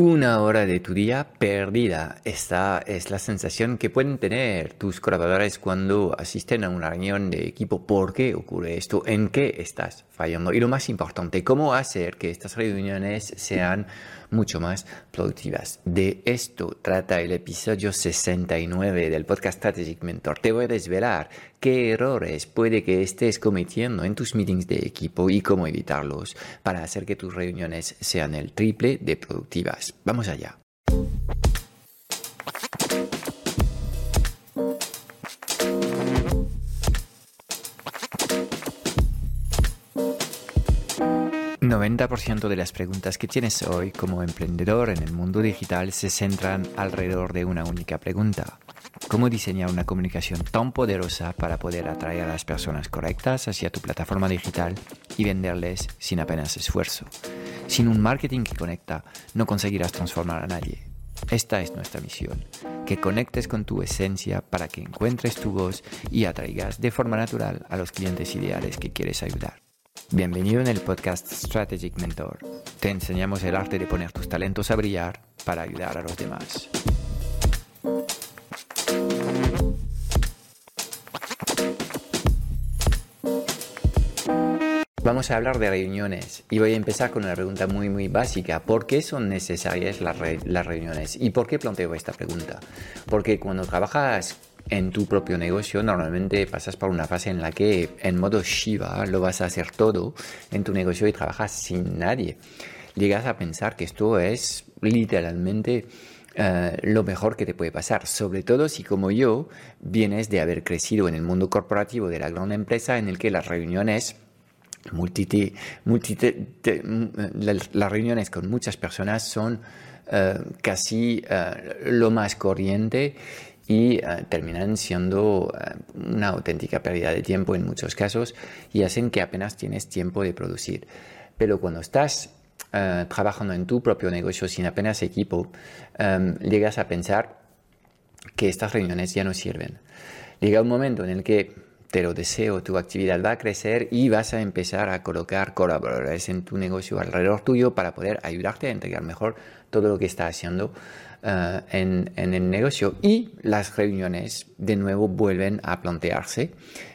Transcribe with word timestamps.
Una 0.00 0.42
hora 0.42 0.64
de 0.64 0.78
tu 0.78 0.94
día 0.94 1.26
perdida. 1.40 2.18
Esta 2.22 2.78
es 2.86 3.10
la 3.10 3.18
sensación 3.18 3.78
que 3.78 3.90
pueden 3.90 4.18
tener 4.18 4.74
tus 4.74 5.00
colaboradores 5.00 5.58
cuando 5.58 6.14
asisten 6.16 6.62
a 6.62 6.68
una 6.68 6.90
reunión 6.90 7.30
de 7.30 7.48
equipo. 7.48 7.84
¿Por 7.84 8.12
qué 8.12 8.36
ocurre 8.36 8.76
esto? 8.76 9.02
¿En 9.06 9.28
qué 9.28 9.56
estás 9.58 10.04
fallando? 10.12 10.52
Y 10.52 10.60
lo 10.60 10.68
más 10.68 10.88
importante, 10.88 11.42
¿cómo 11.42 11.74
hacer 11.74 12.16
que 12.16 12.30
estas 12.30 12.54
reuniones 12.54 13.32
sean 13.36 13.88
mucho 14.30 14.60
más 14.60 14.86
productivas? 15.10 15.80
De 15.84 16.22
esto 16.24 16.76
trata 16.80 17.20
el 17.20 17.32
episodio 17.32 17.92
69 17.92 19.10
del 19.10 19.24
podcast 19.24 19.58
Strategic 19.58 20.02
Mentor. 20.02 20.38
Te 20.38 20.52
voy 20.52 20.64
a 20.64 20.68
desvelar 20.68 21.28
qué 21.60 21.90
errores 21.90 22.46
puede 22.46 22.82
que 22.82 23.02
estés 23.02 23.38
cometiendo 23.38 24.04
en 24.04 24.14
tus 24.14 24.34
meetings 24.34 24.66
de 24.66 24.76
equipo 24.76 25.30
y 25.30 25.40
cómo 25.40 25.66
evitarlos 25.66 26.36
para 26.62 26.82
hacer 26.82 27.04
que 27.04 27.16
tus 27.16 27.34
reuniones 27.34 27.96
sean 28.00 28.34
el 28.34 28.52
triple 28.52 28.98
de 29.00 29.16
productivas. 29.16 29.94
Vamos 30.04 30.28
allá. 30.28 30.58
...90% 41.68 42.48
de 42.48 42.56
las 42.56 42.72
preguntas 42.72 43.18
que 43.18 43.28
tienes 43.28 43.62
hoy 43.62 43.92
como 43.92 44.22
emprendedor 44.22 44.88
en 44.88 45.02
el 45.02 45.12
mundo 45.12 45.42
digital 45.42 45.92
se 45.92 46.08
centran 46.08 46.66
alrededor 46.78 47.34
de 47.34 47.44
una 47.44 47.64
única 47.64 47.98
pregunta. 47.98 48.58
¿Cómo 49.08 49.28
diseñar 49.28 49.70
una 49.70 49.84
comunicación 49.84 50.42
tan 50.44 50.72
poderosa 50.72 51.34
para 51.34 51.58
poder 51.58 51.88
atraer 51.88 52.24
a 52.24 52.28
las 52.28 52.46
personas 52.46 52.88
correctas 52.88 53.48
hacia 53.48 53.68
tu 53.68 53.80
plataforma 53.80 54.30
digital 54.30 54.76
y 55.18 55.24
venderles 55.24 55.88
sin 55.98 56.20
apenas 56.20 56.56
esfuerzo? 56.56 57.04
Sin 57.66 57.88
un 57.88 58.00
marketing 58.00 58.44
que 58.44 58.56
conecta, 58.56 59.04
no 59.34 59.44
conseguirás 59.44 59.92
transformar 59.92 60.44
a 60.44 60.46
nadie. 60.46 60.86
Esta 61.30 61.60
es 61.60 61.74
nuestra 61.74 62.00
misión, 62.00 62.46
que 62.86 62.98
conectes 62.98 63.46
con 63.46 63.66
tu 63.66 63.82
esencia 63.82 64.40
para 64.40 64.68
que 64.68 64.80
encuentres 64.80 65.34
tu 65.34 65.50
voz 65.50 65.84
y 66.10 66.24
atraigas 66.24 66.80
de 66.80 66.90
forma 66.90 67.18
natural 67.18 67.66
a 67.68 67.76
los 67.76 67.92
clientes 67.92 68.34
ideales 68.34 68.78
que 68.78 68.90
quieres 68.90 69.22
ayudar. 69.22 69.67
Bienvenido 70.10 70.62
en 70.62 70.68
el 70.68 70.80
podcast 70.80 71.30
Strategic 71.30 72.00
Mentor. 72.00 72.38
Te 72.80 72.88
enseñamos 72.88 73.44
el 73.44 73.54
arte 73.54 73.78
de 73.78 73.86
poner 73.86 74.10
tus 74.10 74.26
talentos 74.26 74.70
a 74.70 74.76
brillar 74.76 75.20
para 75.44 75.60
ayudar 75.60 75.98
a 75.98 76.02
los 76.02 76.16
demás. 76.16 76.70
Vamos 85.04 85.30
a 85.30 85.36
hablar 85.36 85.58
de 85.58 85.68
reuniones 85.68 86.42
y 86.48 86.58
voy 86.58 86.72
a 86.72 86.76
empezar 86.76 87.10
con 87.10 87.24
una 87.24 87.34
pregunta 87.34 87.66
muy 87.66 87.90
muy 87.90 88.08
básica. 88.08 88.60
¿Por 88.60 88.86
qué 88.86 89.02
son 89.02 89.28
necesarias 89.28 90.00
las, 90.00 90.18
reuniones? 90.18 91.16
¿Y 91.20 91.30
por 91.30 91.46
qué 91.46 91.58
planteo 91.58 91.94
esta 91.94 92.12
pregunta? 92.12 92.60
Porque 93.04 93.38
cuando 93.38 93.66
trabajas 93.66 94.38
en 94.70 94.90
tu 94.90 95.06
propio 95.06 95.38
negocio 95.38 95.82
normalmente 95.82 96.46
pasas 96.46 96.76
por 96.76 96.90
una 96.90 97.06
fase 97.06 97.30
en 97.30 97.40
la 97.40 97.52
que 97.52 97.90
en 98.00 98.18
modo 98.18 98.42
Shiva 98.42 99.04
lo 99.06 99.20
vas 99.20 99.40
a 99.40 99.46
hacer 99.46 99.70
todo 99.70 100.14
en 100.50 100.64
tu 100.64 100.72
negocio 100.72 101.06
y 101.06 101.12
trabajas 101.12 101.52
sin 101.52 101.98
nadie. 101.98 102.36
Llegas 102.94 103.26
a 103.26 103.36
pensar 103.36 103.76
que 103.76 103.84
esto 103.84 104.18
es 104.18 104.64
literalmente 104.80 105.86
eh, 106.34 106.76
lo 106.82 107.02
mejor 107.02 107.36
que 107.36 107.46
te 107.46 107.54
puede 107.54 107.72
pasar, 107.72 108.06
sobre 108.06 108.42
todo 108.42 108.68
si 108.68 108.84
como 108.84 109.10
yo 109.10 109.48
vienes 109.80 110.28
de 110.30 110.40
haber 110.40 110.64
crecido 110.64 111.08
en 111.08 111.14
el 111.14 111.22
mundo 111.22 111.50
corporativo 111.50 112.08
de 112.08 112.18
la 112.18 112.30
gran 112.30 112.52
empresa 112.52 112.98
en 112.98 113.08
el 113.08 113.18
que 113.18 113.30
las 113.30 113.46
reuniones 113.46 114.16
multi, 114.92 115.52
las 116.64 117.92
reuniones 117.92 118.30
con 118.30 118.48
muchas 118.48 118.76
personas 118.76 119.28
son 119.28 119.60
eh, 120.10 120.38
casi 120.62 121.22
eh, 121.28 121.80
lo 121.86 122.10
más 122.10 122.34
corriente 122.36 123.14
y 123.68 123.98
eh, 123.98 124.24
terminan 124.28 124.76
siendo 124.76 125.52
una 125.94 126.28
auténtica 126.28 126.82
pérdida 126.82 127.12
de 127.12 127.22
tiempo 127.22 127.54
en 127.54 127.64
muchos 127.64 127.94
casos 127.94 128.34
y 128.72 128.82
hacen 128.82 129.10
que 129.10 129.22
apenas 129.22 129.56
tienes 129.56 129.88
tiempo 129.88 130.24
de 130.24 130.34
producir. 130.34 130.88
Pero 131.36 131.60
cuando 131.60 131.80
estás 131.80 132.34
trabajando 132.70 133.54
en 133.54 133.64
tu 133.64 133.80
propio 133.82 134.10
negocio 134.10 134.46
sin 134.46 134.66
apenas 134.66 135.02
equipo, 135.02 135.50
llegas 136.40 136.76
a 136.76 136.86
pensar 136.86 137.38
que 138.36 138.48
estas 138.48 138.72
reuniones 138.72 139.14
ya 139.14 139.24
no 139.24 139.32
sirven. 139.32 139.78
Llega 140.40 140.60
un 140.60 140.68
momento 140.68 141.04
en 141.04 141.10
el 141.10 141.22
que 141.22 141.54
te 141.90 142.02
lo 142.02 142.12
deseo, 142.12 142.62
tu 142.62 142.76
actividad 142.76 143.22
va 143.22 143.32
a 143.32 143.38
crecer 143.38 143.88
y 143.90 144.08
vas 144.08 144.34
a 144.34 144.42
empezar 144.42 144.90
a 144.90 145.02
colocar 145.02 145.54
colaboradores 145.54 146.28
en 146.28 146.42
tu 146.42 146.58
negocio 146.58 147.00
alrededor 147.00 147.40
tuyo 147.40 147.74
para 147.74 147.94
poder 147.94 148.20
ayudarte 148.22 148.66
a 148.66 148.70
entregar 148.70 149.02
mejor 149.02 149.36
todo 149.70 149.88
lo 149.88 149.98
que 149.98 150.04
está 150.04 150.26
haciendo 150.26 150.72
eh, 151.22 151.60
en, 151.72 152.12
el 152.16 152.50
negocio. 152.50 152.96
Y 153.02 153.30
las 153.42 153.76
reuniones 153.76 154.46
de 154.56 154.76
nuevo 154.76 155.08
vuelven 155.08 155.60
a 155.62 155.80
plantearse, 155.82 156.52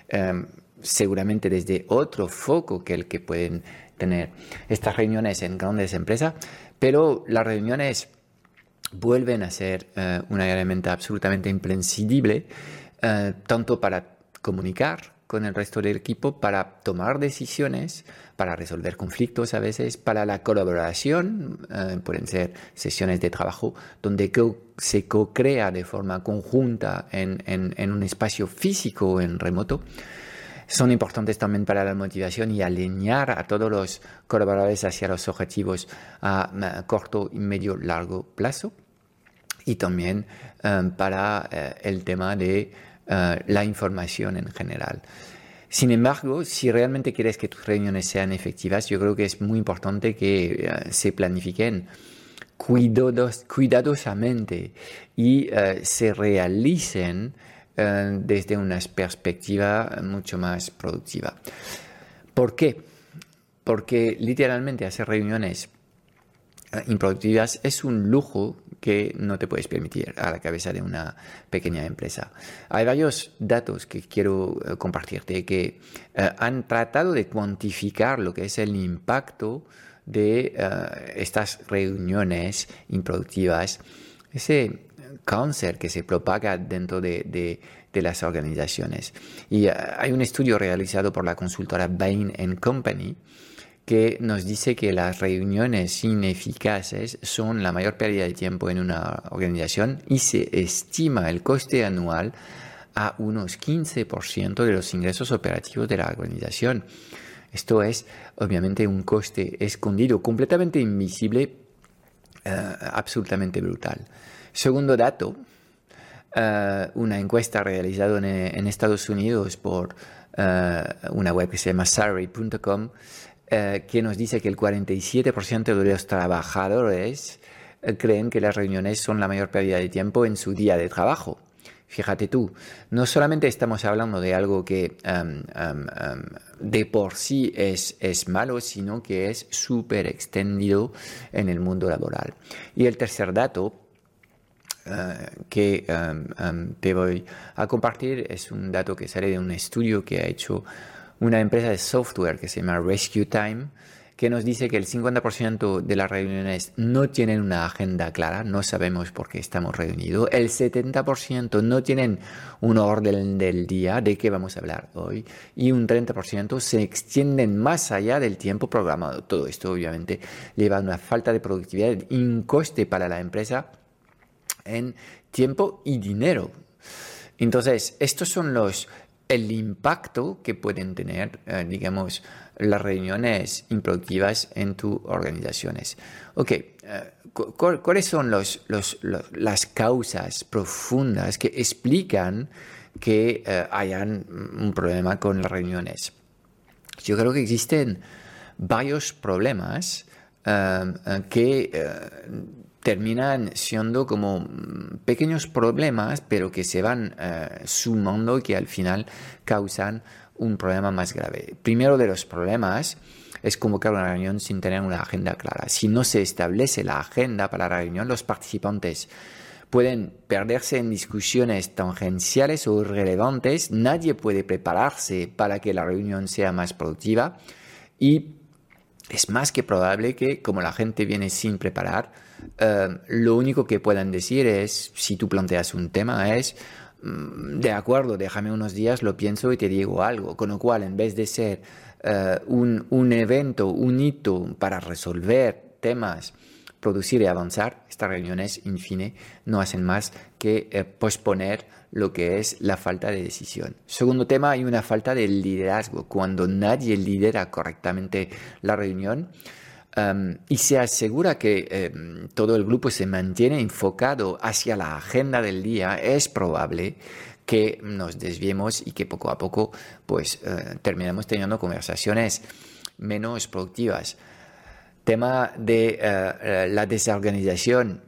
em, 0.07 0.45
seguramente 0.81 1.49
desde 1.49 1.85
otro 1.89 2.27
foco 2.27 2.83
que 2.83 2.93
el 2.93 3.07
que 3.07 3.19
pueden 3.19 3.63
tener 3.97 4.29
estas 4.69 4.97
reuniones 4.97 5.41
en 5.43 5.57
grandes 5.57 5.93
empresas, 5.93 6.33
pero 6.79 7.23
las 7.27 7.45
reuniones 7.45 8.09
vuelven 8.91 9.43
a 9.43 9.51
ser 9.51 9.87
eh, 9.95 10.21
una 10.29 10.47
herramienta 10.47 10.93
absolutamente 10.93 11.49
imprescindible, 11.49 12.45
eh, 13.01 13.33
tanto 13.47 13.79
para 13.79 14.17
comunicar 14.41 15.13
con 15.33 15.45
el 15.45 15.55
resto 15.55 15.81
del 15.81 15.97
equipo 15.97 16.39
para 16.39 16.79
tomar 16.83 17.17
decisiones, 17.17 18.05
para 18.35 18.55
resolver 18.55 18.95
conflictos 18.95 19.55
a 19.55 19.59
veces, 19.59 19.97
para 19.97 20.27
la 20.27 20.43
colaboración, 20.43 21.57
eh, 21.73 21.97
pueden 22.03 22.27
ser 22.27 22.53
sesiones 22.75 23.19
de 23.19 23.31
trabajo 23.31 23.73
donde 23.99 24.31
se 24.77 25.07
co-crea 25.07 25.71
de 25.71 25.85
forma 25.85 26.23
conjunta 26.23 27.07
en, 27.11 27.41
en, 27.47 27.91
un 27.91 28.03
espacio 28.03 28.45
físico 28.45 29.19
en 29.21 29.39
remoto. 29.39 29.81
Son 30.67 30.91
importantes 30.91 31.39
también 31.39 31.65
para 31.65 31.83
la 31.83 31.95
motivación 31.95 32.51
y 32.51 32.61
alinear 32.61 33.31
a 33.31 33.47
todos 33.47 33.71
los 33.71 34.03
colaboradores 34.27 34.83
hacia 34.83 35.07
los 35.07 35.27
objetivos 35.27 35.87
a, 36.21 36.83
corto, 36.85 37.31
y 37.33 37.39
medio, 37.39 37.75
largo 37.75 38.21
plazo. 38.21 38.71
Y 39.65 39.77
también 39.77 40.27
eh, 40.61 40.91
para 40.95 41.49
eh, 41.51 41.73
el 41.81 42.03
tema 42.03 42.35
de 42.35 42.92
eh, 43.07 43.41
la 43.47 43.65
información 43.65 44.37
en 44.37 44.47
general. 44.51 45.01
Sin 45.67 45.91
embargo, 45.91 46.45
si 46.45 46.71
realmente 46.71 47.11
quieres 47.11 47.37
que 47.37 47.49
tus 47.49 47.65
reuniones 47.65 48.07
sean 48.07 48.31
efectivas, 48.31 48.87
yo 48.87 48.97
creo 48.99 49.15
que 49.15 49.25
es 49.25 49.41
muy 49.41 49.57
importante 49.57 50.15
que 50.15 50.45
eh, 50.45 50.71
se 50.91 51.11
planifiquen 51.11 51.87
cuidadosamente 52.55 54.71
y 55.15 55.49
eh, 55.51 55.79
se 55.83 56.13
realicen 56.13 57.33
desde 57.75 58.55
una 58.55 58.77
perspectiva 58.93 59.97
mucho 60.03 60.37
más 60.37 60.69
productiva. 60.69 61.41
¿Por 62.35 62.55
qué? 62.55 62.79
Porque 63.63 64.15
literalmente 64.19 64.85
hacer 64.85 65.07
reuniones 65.07 65.69
improductivas 66.85 67.59
es 67.63 67.83
un 67.83 68.11
lujo 68.11 68.57
que 68.83 69.15
no 69.17 69.39
te 69.39 69.47
puedes 69.47 69.69
permitir 69.69 70.13
a 70.17 70.29
la 70.29 70.39
cabeza 70.39 70.73
de 70.73 70.81
una 70.81 71.15
pequeña 71.49 71.85
empresa. 71.85 72.33
Hay 72.67 72.83
varios 72.83 73.31
datos 73.39 73.85
que 73.85 74.01
quiero 74.01 74.59
eh, 74.59 74.75
compartirte 74.75 75.45
que 75.45 75.79
eh, 76.13 76.29
han 76.37 76.67
tratado 76.67 77.13
de 77.13 77.27
cuantificar 77.27 78.19
lo 78.19 78.33
que 78.33 78.43
es 78.43 78.57
el 78.57 78.75
impacto 78.75 79.63
de 80.05 80.53
eh, 80.57 81.13
estas 81.15 81.65
reuniones 81.65 82.67
improductivas, 82.89 83.79
ese 84.33 84.87
cáncer 85.23 85.77
que 85.77 85.87
se 85.87 86.03
propaga 86.03 86.57
dentro 86.57 86.99
de, 86.99 87.23
de 87.93 88.01
las 88.01 88.21
organizaciones. 88.21 89.13
Y 89.49 89.67
hay 89.67 90.11
un 90.11 90.21
estudio 90.21 90.59
realizado 90.59 91.13
por 91.13 91.23
la 91.23 91.37
consultora 91.37 91.87
Bain 91.87 92.33
Company 92.57 93.15
que 93.85 94.17
nos 94.21 94.45
dice 94.45 94.75
que 94.75 94.93
las 94.93 95.19
reuniones 95.19 96.03
ineficaces 96.03 97.17
son 97.21 97.63
la 97.63 97.71
mayor 97.71 97.97
pérdida 97.97 98.23
de 98.23 98.33
tiempo 98.33 98.69
en 98.69 98.79
una 98.79 99.23
organización 99.31 100.01
y 100.07 100.19
se 100.19 100.49
estima 100.53 101.29
el 101.29 101.43
coste 101.43 101.83
anual 101.83 102.33
a 102.95 103.15
unos 103.17 103.59
15% 103.59 104.63
de 104.63 104.71
los 104.71 104.93
ingresos 104.93 105.31
operativos 105.31 105.87
de 105.87 105.97
la 105.97 106.07
organización. 106.07 106.85
Esto 107.51 107.83
es 107.83 108.05
obviamente 108.35 108.87
un 108.87 109.03
coste 109.03 109.57
escondido, 109.63 110.21
completamente 110.21 110.79
invisible, 110.79 111.53
eh, 112.45 112.75
absolutamente 112.91 113.61
brutal. 113.61 113.99
Segundo 114.51 114.95
dato, 114.95 115.35
eh, 116.35 116.89
una 116.95 117.19
encuesta 117.19 117.63
realizada 117.63 118.17
en, 118.17 118.67
Estados 118.67 119.09
Unidos 119.09 119.57
por 119.57 119.95
eh, 120.35 120.83
una 121.11 121.31
web 121.31 121.49
que 121.49 121.57
se 121.57 121.69
llama 121.69 121.85
salary.com 121.85 122.89
eh, 123.47 123.85
que 123.87 124.01
nos 124.01 124.17
dice 124.17 124.41
que 124.41 124.47
el 124.47 124.57
47% 124.57 125.75
de 125.75 125.91
los 125.91 126.07
trabajadores 126.07 127.39
eh, 127.81 127.97
creen 127.97 128.29
que 128.29 128.41
las 128.41 128.55
reuniones 128.55 129.01
son 129.01 129.19
la 129.19 129.27
mayor 129.27 129.49
pérdida 129.49 129.77
de 129.77 129.89
tiempo 129.89 130.25
en 130.25 130.37
su 130.37 130.53
día 130.53 130.77
de 130.77 130.89
trabajo. 130.89 131.37
Fíjate 131.87 132.27
tú, 132.27 132.51
no 132.89 133.05
solamente 133.05 133.47
estamos 133.47 133.85
hablando 133.85 134.19
de 134.19 134.33
algo 134.33 134.65
que 134.65 134.97
de 136.59 136.85
por 136.87 137.13
sí 137.13 137.53
es, 137.55 137.95
es 137.99 138.27
malo, 138.27 138.59
sino 138.61 139.03
que 139.03 139.29
es 139.29 139.45
súper 139.51 140.07
extendido 140.07 140.91
en 141.31 141.49
el 141.49 141.59
mundo 141.59 141.87
laboral. 141.87 142.33
Y 142.75 142.87
el 142.87 142.97
tercer 142.97 143.31
dato 143.31 143.83
eh, 144.85 145.27
que 145.49 145.85
te 146.79 146.93
voy 146.93 147.23
a 147.55 147.67
compartir 147.67 148.25
es 148.29 148.51
un 148.51 148.71
dato 148.71 148.95
que 148.95 149.07
sale 149.07 149.29
de 149.29 149.39
un 149.39 149.51
estudio 149.51 150.03
que 150.03 150.19
ha 150.19 150.25
hecho 150.25 150.65
una 151.23 151.39
empresa 151.39 151.69
de 151.69 151.77
software 151.77 152.37
que 152.37 152.49
se 152.49 152.59
llama 152.59 152.79
Rescue 152.79 153.25
Time 153.25 153.67
que 154.17 154.29
nos 154.29 154.45
dice 154.45 154.69
que 154.69 154.77
el 154.77 154.85
50% 154.85 155.81
de 155.81 155.95
las 155.95 156.09
reuniones 156.09 156.73
no 156.75 157.09
tienen 157.09 157.41
una 157.41 157.65
agenda 157.65 158.11
clara, 158.13 158.43
no 158.43 158.61
sabemos 158.61 159.11
por 159.11 159.27
qué 159.27 159.39
estamos 159.39 159.75
reunidos, 159.75 160.29
el 160.31 160.49
70% 160.49 161.63
no 161.63 161.81
tienen 161.81 162.19
un 162.61 162.77
orden 162.77 163.37
del 163.37 163.65
día 163.65 164.01
de 164.01 164.17
qué 164.17 164.29
vamos 164.29 164.55
a 164.55 164.59
hablar 164.59 164.89
hoy 164.93 165.25
y 165.55 165.71
un 165.71 165.87
30% 165.87 166.59
se 166.59 166.83
extienden 166.83 167.57
más 167.57 167.91
allá 167.91 168.19
del 168.19 168.37
tiempo 168.37 168.69
programado. 168.69 169.23
Todo 169.23 169.47
esto 169.47 169.71
obviamente 169.71 170.19
lleva 170.55 170.77
a 170.77 170.81
una 170.81 170.97
falta 170.97 171.33
de 171.33 171.39
productividad 171.39 171.97
y 172.09 172.17
un 172.17 172.43
coste 172.43 172.85
para 172.85 173.09
la 173.09 173.19
empresa 173.19 173.71
en 174.63 174.93
tiempo 175.31 175.81
y 175.85 175.97
dinero. 175.97 176.51
Entonces, 177.39 177.97
estos 177.99 178.29
son 178.29 178.53
los 178.53 178.87
el 179.33 179.51
impacto 179.51 180.39
que 180.43 180.55
pueden 180.55 180.95
tener, 180.95 181.39
eh, 181.45 181.65
digamos, 181.67 182.23
las 182.57 182.81
reuniones 182.81 183.65
improductivas 183.69 184.49
en 184.55 184.75
tus 184.75 184.99
organizaciones. 185.05 185.97
Ok, 186.35 186.51
eh, 186.51 186.73
¿cuáles 187.33 188.05
son 188.05 188.31
las 188.31 189.65
causas 189.65 190.43
profundas 190.43 191.37
que 191.37 191.47
explican 191.55 192.49
que 192.99 193.43
eh, 193.45 193.67
hayan 193.71 194.25
un 194.29 194.73
problema 194.73 195.19
con 195.19 195.41
las 195.41 195.51
reuniones? 195.51 196.13
Yo 197.03 197.17
creo 197.17 197.33
que 197.33 197.41
existen 197.41 198.01
varios 198.57 199.13
problemas 199.13 200.05
que 201.29 201.71
terminan 202.83 203.51
siendo 203.55 204.05
como 204.05 204.47
pequeños 205.05 205.47
problemas, 205.47 206.21
pero 206.21 206.51
que 206.51 206.63
se 206.63 206.81
van 206.81 207.15
sumando 207.65 208.37
y 208.37 208.41
que 208.41 208.55
al 208.55 208.67
final 208.67 209.05
causan 209.45 210.03
un 210.35 210.57
problema 210.57 210.91
más 210.91 211.13
grave. 211.13 211.55
Primero 211.63 211.97
de 211.97 212.07
los 212.07 212.25
problemas 212.25 212.97
es 213.41 213.57
convocar 213.57 213.93
una 213.93 214.11
reunión 214.11 214.39
sin 214.39 214.61
tener 214.61 214.81
una 214.81 215.01
agenda 215.01 215.35
clara. 215.35 215.69
Si 215.69 215.87
no 215.87 216.03
se 216.03 216.21
establece 216.21 216.83
la 216.83 216.99
agenda 216.99 217.49
para 217.49 217.69
la 217.69 217.79
reunión, 217.79 218.07
los 218.07 218.23
participantes 218.23 219.09
pueden 219.69 220.13
perderse 220.27 220.77
en 220.77 220.89
discusiones 220.89 221.73
tangenciales 221.75 222.67
o 222.67 222.81
irrelevantes, 222.81 223.71
nadie 223.71 224.13
puede 224.13 224.43
prepararse 224.43 225.27
para 225.27 225.59
que 225.59 225.73
la 225.73 225.83
reunión 225.83 226.27
sea 226.27 226.51
más 226.51 226.73
productiva 226.73 227.37
y 227.97 228.35
es 229.09 229.29
más 229.29 229.51
que 229.51 229.63
probable 229.63 230.15
que 230.15 230.41
como 230.41 230.61
la 230.61 230.73
gente 230.73 231.05
viene 231.05 231.29
sin 231.29 231.57
preparar, 231.57 232.11
eh, 232.57 232.89
lo 233.07 233.35
único 233.35 233.65
que 233.65 233.79
puedan 233.79 234.11
decir 234.11 234.47
es, 234.47 234.91
si 234.95 235.17
tú 235.17 235.29
planteas 235.29 235.73
un 235.73 235.89
tema, 235.89 236.35
es, 236.35 236.55
Mm, 237.03 237.59
de 237.59 237.71
acuerdo, 237.73 238.17
déjame 238.17 238.51
unos 238.51 238.73
días, 238.73 239.03
lo 239.03 239.17
pienso 239.17 239.51
y 239.51 239.57
te 239.57 239.67
digo 239.67 240.03
algo. 240.03 240.37
Con 240.37 240.49
lo 240.49 240.57
cual, 240.57 240.83
en 240.83 240.95
vez 240.95 241.15
de 241.15 241.27
ser 241.27 241.61
eh, 242.01 242.39
un, 242.47 242.87
un, 242.89 243.11
evento, 243.11 243.67
un 243.67 243.99
hito 243.99 244.55
para 244.57 244.79
resolver 244.79 245.75
temas, 245.81 246.33
producir 246.79 247.21
y 247.21 247.25
avanzar, 247.25 247.85
estas 247.89 248.09
reuniones, 248.09 248.61
en 248.65 248.77
fin, 248.77 249.13
no 249.45 249.59
hacen 249.59 249.83
más 249.83 250.13
que 250.37 250.69
eh, 250.71 250.85
posponer 250.85 251.67
lo 251.91 252.13
que 252.13 252.39
es 252.39 252.61
la 252.61 252.77
falta 252.77 253.11
de 253.11 253.21
decisión. 253.21 253.75
Segundo 253.85 254.25
tema, 254.25 254.51
hay 254.51 254.63
una 254.63 254.81
falta 254.81 255.13
de 255.13 255.27
liderazgo. 255.27 256.07
Cuando 256.07 256.47
nadie 256.47 256.95
lidera 256.95 257.51
correctamente 257.51 258.29
la 258.61 258.77
reunión, 258.77 259.29
y 260.49 260.57
se 260.57 260.79
asegura 260.79 261.37
que 261.37 261.67
em, 261.69 262.27
todo 262.29 262.55
el 262.55 262.65
grupo 262.65 262.89
se 262.89 263.05
mantiene 263.05 263.59
enfocado 263.59 264.39
hacia 264.41 264.75
la 264.75 264.95
agenda 264.97 265.41
del 265.41 265.61
día, 265.61 265.97
es 265.97 266.27
probable 266.29 266.95
que 267.45 267.79
nos 267.83 268.17
desviemos 268.17 268.81
y 268.85 268.91
que 268.91 269.05
poco 269.05 269.29
a 269.29 269.37
poco 269.37 269.71
pues 270.05 270.39
eh, 270.43 270.77
terminemos 270.81 271.27
teniendo 271.27 271.59
conversaciones 271.59 272.41
menos 272.97 273.47
productivas. 273.47 274.17
Tema 275.03 275.51
de 275.57 275.89
eh, 275.89 275.99
eh, 276.01 276.67
la 276.69 276.85
desorganización. 276.85 278.01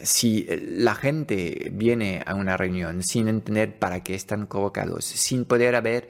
si 0.00 0.46
la 0.78 0.94
gente 0.94 1.70
viene 1.72 2.22
a 2.24 2.36
una 2.36 2.56
reunión 2.56 3.02
sin 3.02 3.26
entender 3.26 3.76
para 3.76 4.04
qué 4.04 4.14
están 4.14 4.46
convocados, 4.46 5.04
sin 5.04 5.44
poder 5.44 5.74
haber 5.74 6.08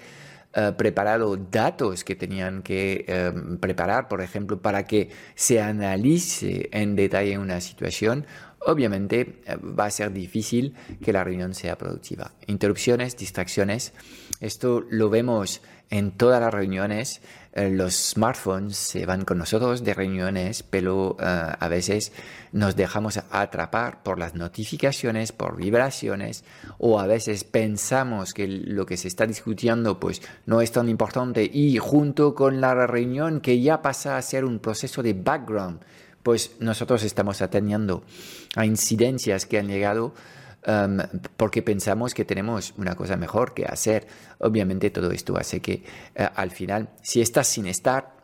eh, 0.59 0.73
preparado 0.75 1.37
datos 1.37 2.03
que 2.03 2.17
tenían 2.17 2.63
que 2.63 3.05
eh, 3.07 3.31
preparar, 3.61 4.09
por 4.09 4.23
ejemplo, 4.23 4.63
para 4.63 4.87
que 4.87 5.11
se 5.35 5.61
analice 5.61 6.71
en 6.73 6.97
detalle 6.97 7.37
una 7.37 7.61
situación, 7.61 8.25
obviamente 8.61 9.43
eh, 9.45 9.57
va 9.57 9.85
a 9.85 9.91
ser 9.91 10.15
difícil 10.15 10.75
que 11.05 11.13
la 11.13 11.25
reunión 11.25 11.53
sea 11.53 11.77
productiva. 11.77 12.33
Interrupciones, 12.47 13.19
distracciones, 13.19 13.93
esto 14.41 14.83
lo 14.89 15.11
vemos 15.11 15.61
en 15.91 16.13
todas 16.13 16.41
las 16.41 16.55
reuniones. 16.55 17.21
Eh, 17.57 17.71
los 17.71 17.95
smartphones 17.95 18.77
se 18.77 19.07
van 19.07 19.25
con 19.25 19.39
nosotros 19.39 19.83
de 19.83 19.95
reuniones, 19.95 20.63
pero 20.63 21.17
eh, 21.19 21.25
a 21.59 21.69
veces 21.69 22.13
nos 22.53 22.77
dejamos 22.77 23.19
atrapar 23.31 24.03
por 24.03 24.19
las 24.19 24.35
notificaciones, 24.35 25.33
por 25.33 25.57
vibraciones, 25.57 26.45
o 26.77 27.01
a 27.01 27.07
veces 27.07 27.45
pensamos 27.45 28.35
que 28.35 28.47
lo 28.47 28.85
que 28.85 28.99
se 28.99 29.09
está 29.09 29.27
discutiendo 29.27 29.99
pues 29.99 30.21
no 30.45 30.61
es 30.61 30.71
tan 30.71 30.91
importante 30.91 31.51
y 31.51 31.79
junto 31.79 32.35
con 32.35 32.61
la 32.61 32.87
reunión 32.87 33.41
que 33.41 33.59
ya 33.63 33.81
pasa 33.81 34.19
a 34.19 34.23
ser 34.23 34.45
un 34.45 34.59
proceso 34.59 35.03
de 35.03 35.15
background, 35.15 35.81
pues 36.23 36.57
nosotros 36.61 37.05
estamos 37.05 37.41
atendiendo 37.41 38.03
a 38.55 38.67
incidencias 38.67 39.47
que 39.47 39.59
han 39.59 39.69
llegado 39.69 40.13
porque 41.37 41.63
pensamos 41.63 42.13
que 42.13 42.25
tenemos 42.25 42.75
una 42.77 42.95
cosa 42.95 43.17
mejor 43.17 43.55
que 43.55 43.65
hacer. 43.65 44.07
Obviamente 44.39 44.91
todo 44.91 45.11
esto 45.13 45.37
hace 45.37 45.61
que 45.61 45.85
uh, 46.19 46.25
al 46.35 46.51
final, 46.51 46.89
si 47.03 47.21
estás 47.21 47.47
sin 47.47 47.67
estar, 47.67 48.17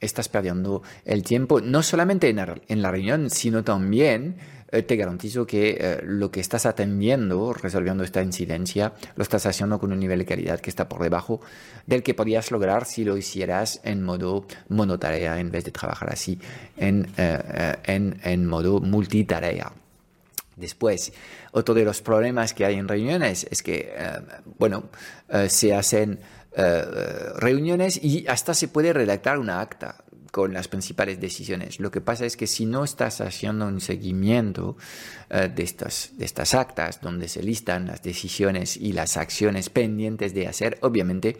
estás 0.00 0.28
perdiendo 0.28 0.82
el 1.04 1.22
tiempo, 1.22 1.60
no 1.60 1.82
solamente 1.82 2.28
en 2.28 2.82
la, 2.82 2.90
reunión, 2.90 3.30
sino 3.30 3.62
también 3.64 4.36
eh, 4.72 4.82
te 4.82 4.96
garantizo 4.96 5.46
que 5.46 5.76
eh, 5.78 6.00
lo 6.02 6.30
que 6.30 6.40
estás 6.40 6.64
atendiendo, 6.64 7.52
resolviendo 7.52 8.02
esta 8.02 8.22
incidencia, 8.22 8.94
lo 9.16 9.22
estás 9.22 9.44
haciendo 9.46 9.78
con 9.78 9.92
un 9.92 10.00
nivel 10.00 10.20
de 10.20 10.26
calidad 10.26 10.60
que 10.60 10.70
está 10.70 10.88
por 10.88 11.02
debajo 11.02 11.40
del 11.86 12.02
que 12.02 12.14
podrías 12.14 12.50
lograr 12.50 12.86
si 12.86 13.04
lo 13.04 13.16
hicieras 13.16 13.80
en 13.84 14.02
modo 14.02 14.46
monotarea 14.68 15.38
en 15.38 15.50
vez 15.50 15.64
de 15.64 15.70
trabajar 15.70 16.10
así 16.12 16.38
en, 16.76 17.08
eh, 17.16 17.76
en, 17.84 18.20
en 18.24 18.46
modo 18.46 18.80
multitarea. 18.80 19.72
Después, 20.60 21.12
otro 21.52 21.74
de 21.74 21.84
los 21.84 22.02
problemas 22.02 22.54
que 22.54 22.64
hay 22.64 22.76
en 22.76 22.86
reuniones 22.86 23.46
es 23.50 23.62
que, 23.62 23.92
bueno, 24.58 24.90
se 25.48 25.74
hacen 25.74 26.20
reuniones 27.36 27.98
y 28.02 28.26
hasta 28.28 28.54
se 28.54 28.68
puede 28.68 28.92
redactar 28.92 29.38
una 29.38 29.60
acta 29.60 30.04
con 30.30 30.52
las 30.52 30.68
principales 30.68 31.20
decisiones. 31.20 31.80
Lo 31.80 31.90
que 31.90 32.00
pasa 32.00 32.24
es 32.24 32.36
que 32.36 32.46
si 32.46 32.66
no 32.66 32.84
estás 32.84 33.20
haciendo 33.20 33.66
un 33.66 33.80
seguimiento 33.80 34.76
eh, 35.28 35.50
de, 35.54 35.64
de 35.64 36.24
estas 36.24 36.54
actas 36.54 37.00
donde 37.00 37.28
se 37.28 37.42
listan 37.42 37.86
las 37.86 38.02
decisiones 38.02 38.76
y 38.76 38.92
las 38.92 39.16
acciones 39.16 39.70
pendientes 39.70 40.34
de 40.34 40.46
hacer, 40.46 40.78
obviamente 40.82 41.36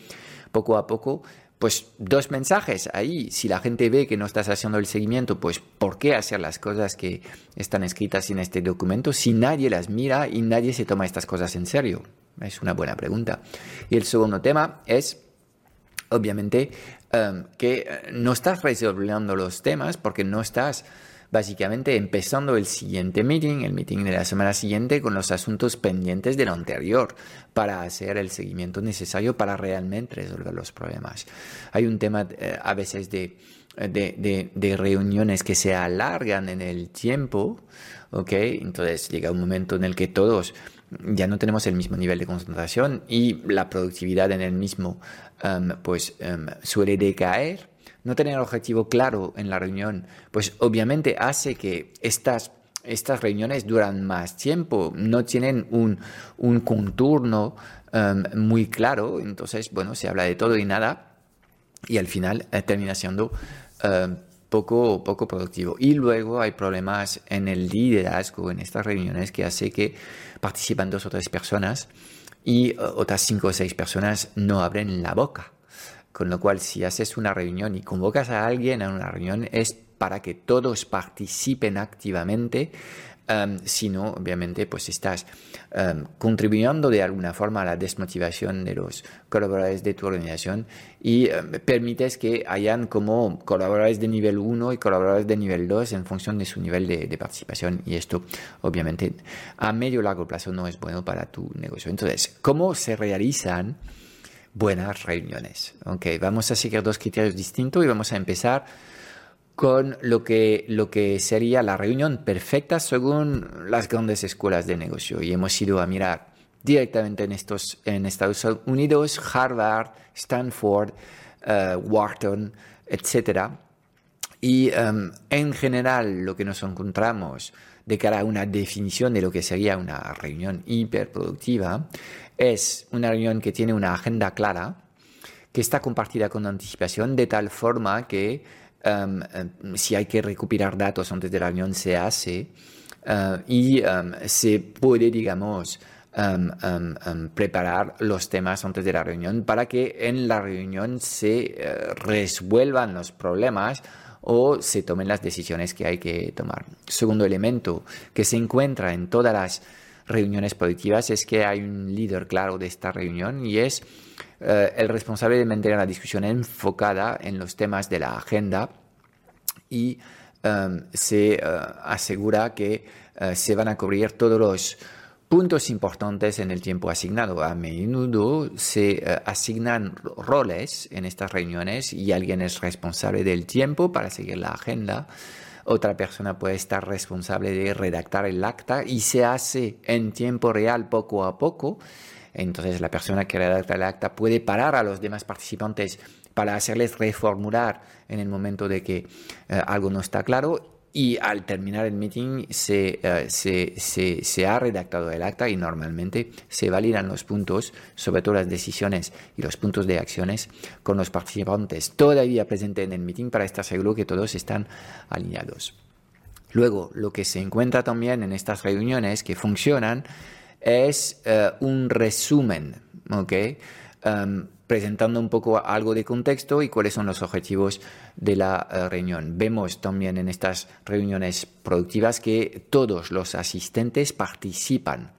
poco 0.51 0.77
a 0.77 0.87
poco, 0.87 1.23
pues 1.61 1.87
dos 1.99 2.33
mensajes 2.33 2.91
ahí. 2.93 3.31
Si 3.31 3.47
la 3.47 3.61
gente 3.61 3.89
ve 3.89 4.09
que 4.09 4.17
no 4.17 4.27
estás 4.27 4.49
haciendo 4.49 4.79
el 4.79 4.87
seguimiento, 4.87 5.39
pues 5.39 5.61
¿por 5.61 5.99
qué 5.99 6.17
hacer 6.17 6.41
las 6.41 6.59
cosas 6.59 6.97
que 6.97 7.23
están 7.55 7.85
escritas 7.85 8.29
en 8.31 8.41
este 8.41 8.63
documento 8.63 9.13
si 9.13 9.33
nadie 9.33 9.71
las 9.71 9.89
mira 9.89 10.27
y 10.27 10.43
nadie 10.43 10.73
se 10.73 10.85
toma 10.85 11.07
estas 11.07 11.27
cosas 11.27 11.55
en 11.55 11.67
serio? 11.67 12.03
Es 12.41 12.61
una 12.63 12.73
buena 12.73 12.97
pregunta. 12.97 13.43
Y 13.89 13.97
el 13.97 14.05
segundo 14.05 14.41
tema 14.41 14.81
es 14.87 15.21
obviamente 16.09 16.73
Em, 17.13 17.47
que 17.59 17.87
eh, 17.89 18.11
no 18.13 18.33
estás 18.33 18.63
resolviendo 18.63 19.35
los 19.35 19.63
temas 19.63 19.97
porque 19.97 20.23
no 20.23 20.41
estás 20.41 20.85
básicamente 21.31 21.97
empezando 21.97 22.57
el 22.57 22.67
siguiente 22.67 23.23
meeting, 23.23 23.63
el 23.63 23.73
meeting 23.73 24.05
de 24.05 24.13
la 24.13 24.25
semana 24.25 24.53
siguiente, 24.53 25.01
con 25.01 25.15
los 25.15 25.31
asuntos 25.31 25.77
pendientes 25.77 26.37
de 26.37 26.45
lo 26.45 26.53
anterior 26.53 27.15
para 27.53 27.83
hacer 27.83 28.17
el 28.17 28.31
seguimiento 28.31 28.81
necesario 28.81 29.37
para 29.37 29.57
realmente 29.57 30.17
resolver 30.17 30.53
los 30.55 30.73
problemas. 30.73 31.27
Hay 31.73 31.87
un 31.87 31.99
tema 31.99 32.27
eh, 32.31 32.59
a 32.61 32.75
veces 32.75 33.11
de, 33.11 33.37
de, 33.77 34.77
reuniones 34.77 35.45
que 35.45 35.55
se 35.55 35.75
alargan 35.75 36.49
en 36.49 36.61
el 36.61 36.91
tiempo, 36.91 37.61
¿ok? 38.11 38.33
Entonces 38.33 39.09
llega 39.09 39.31
un 39.31 39.41
momento 39.41 39.77
en 39.77 39.85
el 39.85 39.95
que 39.95 40.09
todos 40.09 40.55
ya 40.91 41.27
no 41.27 41.39
tenemos 41.39 41.67
el 41.67 41.77
mismo 41.77 41.97
nivel 41.97 42.19
de 42.19 42.27
concentración 42.27 43.05
y 43.07 43.35
la 43.47 43.71
productividad 43.71 44.33
en 44.33 44.41
el 44.41 44.53
mismo 44.53 45.01
em, 45.43 45.71
pues 45.83 46.15
em, 46.19 46.47
suele 46.63 46.97
decaer. 46.97 47.70
No 48.05 48.15
tener 48.17 48.35
el 48.35 48.41
objetivo 48.41 48.89
claro 48.89 49.35
en 49.37 49.51
la 49.51 49.59
reunión, 49.59 50.07
pues 50.31 50.55
obviamente 50.59 51.17
hace 51.19 51.55
que 51.55 51.93
estas 52.01 52.53
estas 52.83 53.21
reuniones 53.21 53.67
duran 53.67 54.05
más 54.05 54.37
tiempo, 54.37 54.93
no 54.97 55.25
tienen 55.25 55.67
un, 55.71 55.99
un 56.39 56.61
contorno 56.61 57.57
em, 57.93 58.25
muy 58.35 58.69
claro, 58.69 59.21
entonces, 59.21 59.71
bueno, 59.73 59.95
se 59.95 60.09
habla 60.09 60.25
de 60.25 60.35
todo 60.35 60.57
y 60.57 60.65
nada 60.65 61.19
y 61.87 61.99
al 61.99 62.07
final 62.07 62.47
eh, 62.53 62.63
termina 62.63 62.95
siendo 62.95 63.33
em, 63.83 64.17
poco, 64.49 65.05
poco 65.05 65.29
productivo. 65.29 65.77
Y 65.79 65.95
luego 65.95 66.41
hay 66.41 66.53
problemas 66.53 67.21
en 67.27 67.49
el 67.49 67.69
liderazgo 67.69 68.51
en 68.51 68.61
estas 68.61 68.85
reuniones 68.85 69.33
que 69.33 69.45
hace 69.45 69.71
que 69.71 69.95
participan 70.41 70.91
dos 70.91 71.07
o 71.07 71.11
tres 71.11 71.29
personas 71.29 71.89
y 72.45 72.77
otras 72.79 73.21
cinco 73.21 73.49
o 73.49 73.53
seis 73.53 73.75
personas 73.75 74.31
no 74.35 74.63
abren 74.63 75.03
la 75.03 75.15
boca. 75.15 75.53
Con 76.13 76.29
lo 76.29 76.41
cual, 76.41 76.61
si 76.61 76.85
haces 76.85 77.17
una 77.17 77.33
reunión 77.33 77.77
y 77.77 77.83
convocas 77.83 78.31
a 78.31 78.47
alguien 78.47 78.83
a 78.83 78.89
una 78.89 79.11
reunión, 79.11 79.49
es 79.53 79.77
para 80.01 80.23
que 80.23 80.33
todos 80.33 80.87
participen 80.87 81.77
activamente, 81.77 82.73
um, 83.29 83.59
si 83.65 83.91
no, 83.91 84.13
obviamente, 84.13 84.67
pues 84.67 84.89
estás 84.89 85.27
um, 85.77 86.05
contribuyendo 86.19 86.89
de 86.89 87.03
alguna 87.03 87.35
forma 87.35 87.61
a 87.61 87.67
la 87.67 87.77
desmotivación 87.77 88.65
de 88.65 88.75
los 88.75 89.05
colaboradores 89.29 89.85
de 89.85 89.93
tu 89.93 90.07
organización 90.07 90.67
y 91.03 91.29
um, 91.31 91.51
permites 91.65 92.17
que 92.17 92.45
hayan 92.49 92.87
como 92.87 93.39
colaboradores 93.45 94.01
de 94.01 94.09
nivel 94.09 94.39
1 94.39 94.73
y 94.73 94.79
colaboradores 94.79 95.27
de 95.27 95.37
nivel 95.37 95.69
2 95.69 95.93
en 95.93 96.07
función 96.07 96.39
de 96.39 96.47
su 96.47 96.63
nivel 96.63 96.87
de, 96.87 97.07
de 97.07 97.19
participación 97.19 97.83
y 97.85 97.95
esto, 97.95 98.25
obviamente, 98.63 99.13
a 99.59 99.71
medio 99.73 100.01
largo 100.01 100.27
plazo 100.27 100.51
no 100.51 100.67
es 100.67 100.81
bueno 100.81 101.05
para 101.05 101.27
tu 101.27 101.51
negocio. 101.55 101.91
Entonces, 101.91 102.39
¿cómo 102.41 102.75
se 102.75 102.97
realizan? 102.97 103.77
Buenas 104.55 105.05
reuniones. 105.05 105.75
Okay, 105.85 106.19
vamos 106.19 106.51
a 106.51 106.57
seguir 106.57 106.83
dos 106.83 106.99
criterios 106.99 107.37
distintos 107.37 107.85
y 107.85 107.89
vamos 107.89 108.13
a 108.13 108.17
empezar 108.17 108.65
con 109.55 109.99
lo 110.01 110.25
que, 110.25 110.65
lo 110.69 110.91
que 110.91 111.21
sería 111.21 111.63
la 111.63 111.77
reunión 111.77 112.23
perfecta 112.25 112.81
según 112.81 113.47
las 113.69 113.89
grandes 113.89 114.25
escuelas 114.25 114.67
de 114.67 114.77
negocio. 114.77 115.23
Y 115.23 115.33
hemos 115.33 115.61
ido 115.61 115.81
a 115.81 115.87
mirar 115.87 116.29
directamente 116.63 117.25
en, 117.25 117.33
estos, 117.33 117.79
en 117.85 118.07
Estados 118.07 118.47
Unidos, 118.67 119.21
Harvard, 119.35 119.91
Stanford, 120.15 120.93
uh, 121.47 121.77
Wharton, 121.77 122.53
etc. 122.87 123.51
Y 124.41 124.71
um, 124.71 125.11
en 125.29 125.53
general 125.53 126.25
lo 126.25 126.35
que 126.37 126.45
nos 126.45 126.63
encontramos 126.63 127.53
de 127.87 127.99
cara 127.99 128.21
a 128.21 128.25
una 128.25 128.47
definición 128.47 129.13
de 129.15 129.23
lo 129.23 129.31
que 129.31 129.43
sería 129.43 129.77
una 129.77 129.99
reunión 130.15 130.63
hiperproductiva 130.67 131.89
es 132.37 132.87
una 132.93 133.11
reunión 133.11 133.41
que 133.41 133.53
tiene 133.53 133.75
una 133.75 133.93
agenda 133.93 134.33
clara, 134.33 134.77
que 135.53 135.61
está 135.61 135.81
compartida 135.81 136.29
con 136.29 136.47
anticipación 136.47 137.17
de 137.17 137.27
tal 137.27 137.51
forma 137.51 138.07
que 138.07 138.43
Um, 138.83 139.21
um, 139.35 139.77
si 139.77 139.95
hay 139.95 140.07
que 140.07 140.23
recuperar 140.23 140.77
datos 140.77 141.13
antes 141.13 141.31
de 141.31 141.39
la 141.39 141.49
reunión, 141.49 141.75
se 141.75 141.99
hace 141.99 142.47
uh, 143.07 143.37
y 143.47 143.83
um, 143.83 144.13
se 144.25 144.59
puede, 144.59 145.11
digamos, 145.11 145.79
preparar 147.35 147.95
los 148.01 148.29
temas 148.29 148.65
antes 148.65 148.85
de 148.85 148.93
la 148.93 149.05
reunión 149.05 149.45
para 149.45 149.67
que 149.67 149.97
en 150.01 150.27
la 150.27 150.41
reunión 150.41 150.99
se 150.99 151.55
uh, 151.55 151.95
resuelvan 151.95 152.95
los 152.95 153.13
problemas 153.13 153.83
o 154.23 154.61
se 154.61 154.83
tomen 154.83 155.09
las 155.09 155.23
decisiones 155.23 155.75
que 155.75 155.87
hay 155.87 155.99
que 155.99 156.33
tomar. 156.33 156.65
Segundo 156.87 157.25
elemento 157.25 157.85
que 158.13 158.25
se 158.25 158.37
encuentra 158.37 158.93
en 158.93 159.09
todas 159.09 159.33
las 159.33 159.63
reuniones 160.07 160.55
productivas 160.55 161.11
es 161.11 161.25
que 161.25 161.45
hay 161.45 161.61
un 161.61 161.95
líder 161.95 162.27
claro 162.27 162.59
de 162.59 162.67
esta 162.67 162.93
reunión 162.93 163.47
y 163.47 163.59
es 163.59 163.83
uh, 164.41 164.45
el 164.77 164.89
responsable 164.89 165.37
de 165.37 165.45
mantener 165.45 165.79
la 165.79 165.87
discusión 165.87 166.25
enfocada 166.25 167.19
en 167.21 167.39
los 167.39 167.57
temas 167.57 167.89
de 167.89 167.99
la 168.01 168.17
agenda 168.17 168.71
y 169.69 169.99
um, 170.43 170.81
se 170.93 171.41
uh, 171.43 171.79
asegura 171.85 172.55
que 172.55 173.11
se 173.35 173.55
van 173.55 173.69
a 173.69 173.77
cubrir 173.77 174.13
todos 174.13 174.41
los 174.41 174.79
puntos 175.31 175.71
importantes 175.71 176.41
en 176.41 176.51
el 176.51 176.61
tiempo 176.61 176.91
asignado. 176.91 177.45
A 177.45 177.55
menudo 177.55 178.51
se 178.57 179.01
uh, 179.01 179.23
asignan 179.31 179.95
roles 180.17 180.89
en 180.91 181.05
estas 181.05 181.33
reuniones 181.33 181.93
y 181.93 182.11
alguien 182.11 182.43
es 182.43 182.61
responsable 182.61 183.23
del 183.23 183.47
tiempo 183.47 183.93
para 183.93 184.11
seguir 184.11 184.39
la 184.39 184.49
agenda. 184.49 185.07
Otra 185.65 185.97
persona 185.97 186.37
puede 186.37 186.57
estar 186.57 186.85
responsable 186.85 187.53
de 187.53 187.73
redactar 187.75 188.27
el 188.27 188.43
acta 188.43 188.83
y 188.85 189.03
se 189.03 189.25
hace 189.25 189.79
en 189.85 190.11
tiempo 190.11 190.53
real 190.53 190.89
poco 190.89 191.25
a 191.25 191.39
poco. 191.39 191.79
Entonces 192.35 192.81
la 192.81 192.91
persona 192.91 193.27
que 193.27 193.39
redacta 193.39 193.77
el 193.77 193.85
acta 193.85 194.17
puede 194.17 194.41
parar 194.41 194.75
a 194.75 194.83
los 194.83 195.01
demás 195.01 195.23
participantes 195.23 196.01
para 196.35 196.57
hacerles 196.57 196.99
reformular 196.99 197.83
en 198.09 198.19
el 198.19 198.29
momento 198.29 198.67
de 198.67 198.83
que 198.83 199.07
eh, 199.49 199.63
algo 199.65 199.91
no 199.91 200.01
está 200.01 200.25
claro 200.25 200.80
y 200.93 201.19
al 201.19 201.45
terminar 201.45 201.87
el 201.87 201.93
meeting 201.93 202.47
se, 202.51 202.99
eh, 203.03 203.27
se, 203.29 203.75
se, 203.77 204.25
se, 204.25 204.47
ha 204.47 204.59
redactado 204.59 205.11
el 205.11 205.23
acta 205.23 205.49
y 205.49 205.57
normalmente 205.57 206.31
se 206.49 206.71
validan 206.71 207.09
los 207.09 207.25
puntos, 207.25 207.73
sobre 207.95 208.23
todo 208.23 208.35
las 208.35 208.49
decisiones 208.49 209.13
y 209.37 209.43
los 209.43 209.57
puntos 209.57 209.87
de 209.87 209.99
acciones 209.99 210.49
con 210.83 210.97
los 210.97 211.11
participantes 211.11 211.93
todavía 211.93 212.47
presentes 212.47 212.85
en 212.85 212.93
el 212.93 213.01
meeting 213.01 213.31
para 213.31 213.45
estar 213.45 213.65
seguro 213.65 213.95
que 213.95 214.05
todos 214.05 214.35
están 214.35 214.67
alineados. 215.09 215.75
Luego, 216.53 216.91
lo 216.95 217.13
que 217.13 217.25
se 217.25 217.41
encuentra 217.41 217.85
también 217.85 218.23
en 218.25 218.33
estas 218.33 218.65
reuniones 218.65 219.23
que 219.23 219.37
funcionan 219.37 220.05
es 220.61 221.23
eh, 221.25 221.53
un 221.61 221.89
resumen, 221.89 222.77
¿ok? 223.11 223.33
Um, 224.05 224.47
presentando 224.71 225.19
un 225.19 225.29
poco 225.29 225.59
algo 225.67 225.95
de 225.95 226.05
contexto 226.05 226.63
y 226.63 226.69
cuáles 226.69 226.95
son 226.95 227.05
los 227.05 227.23
objetivos 227.23 227.81
de 228.15 228.37
la 228.37 228.69
eh, 228.71 228.89
reunión. 228.89 229.37
Vemos 229.37 229.81
también 229.81 230.17
en 230.17 230.29
estas 230.29 230.69
reuniones 230.85 231.45
productivas 231.45 232.21
que 232.21 232.69
todos 232.71 233.11
los 233.11 233.35
asistentes 233.35 234.13
participan 234.13 235.11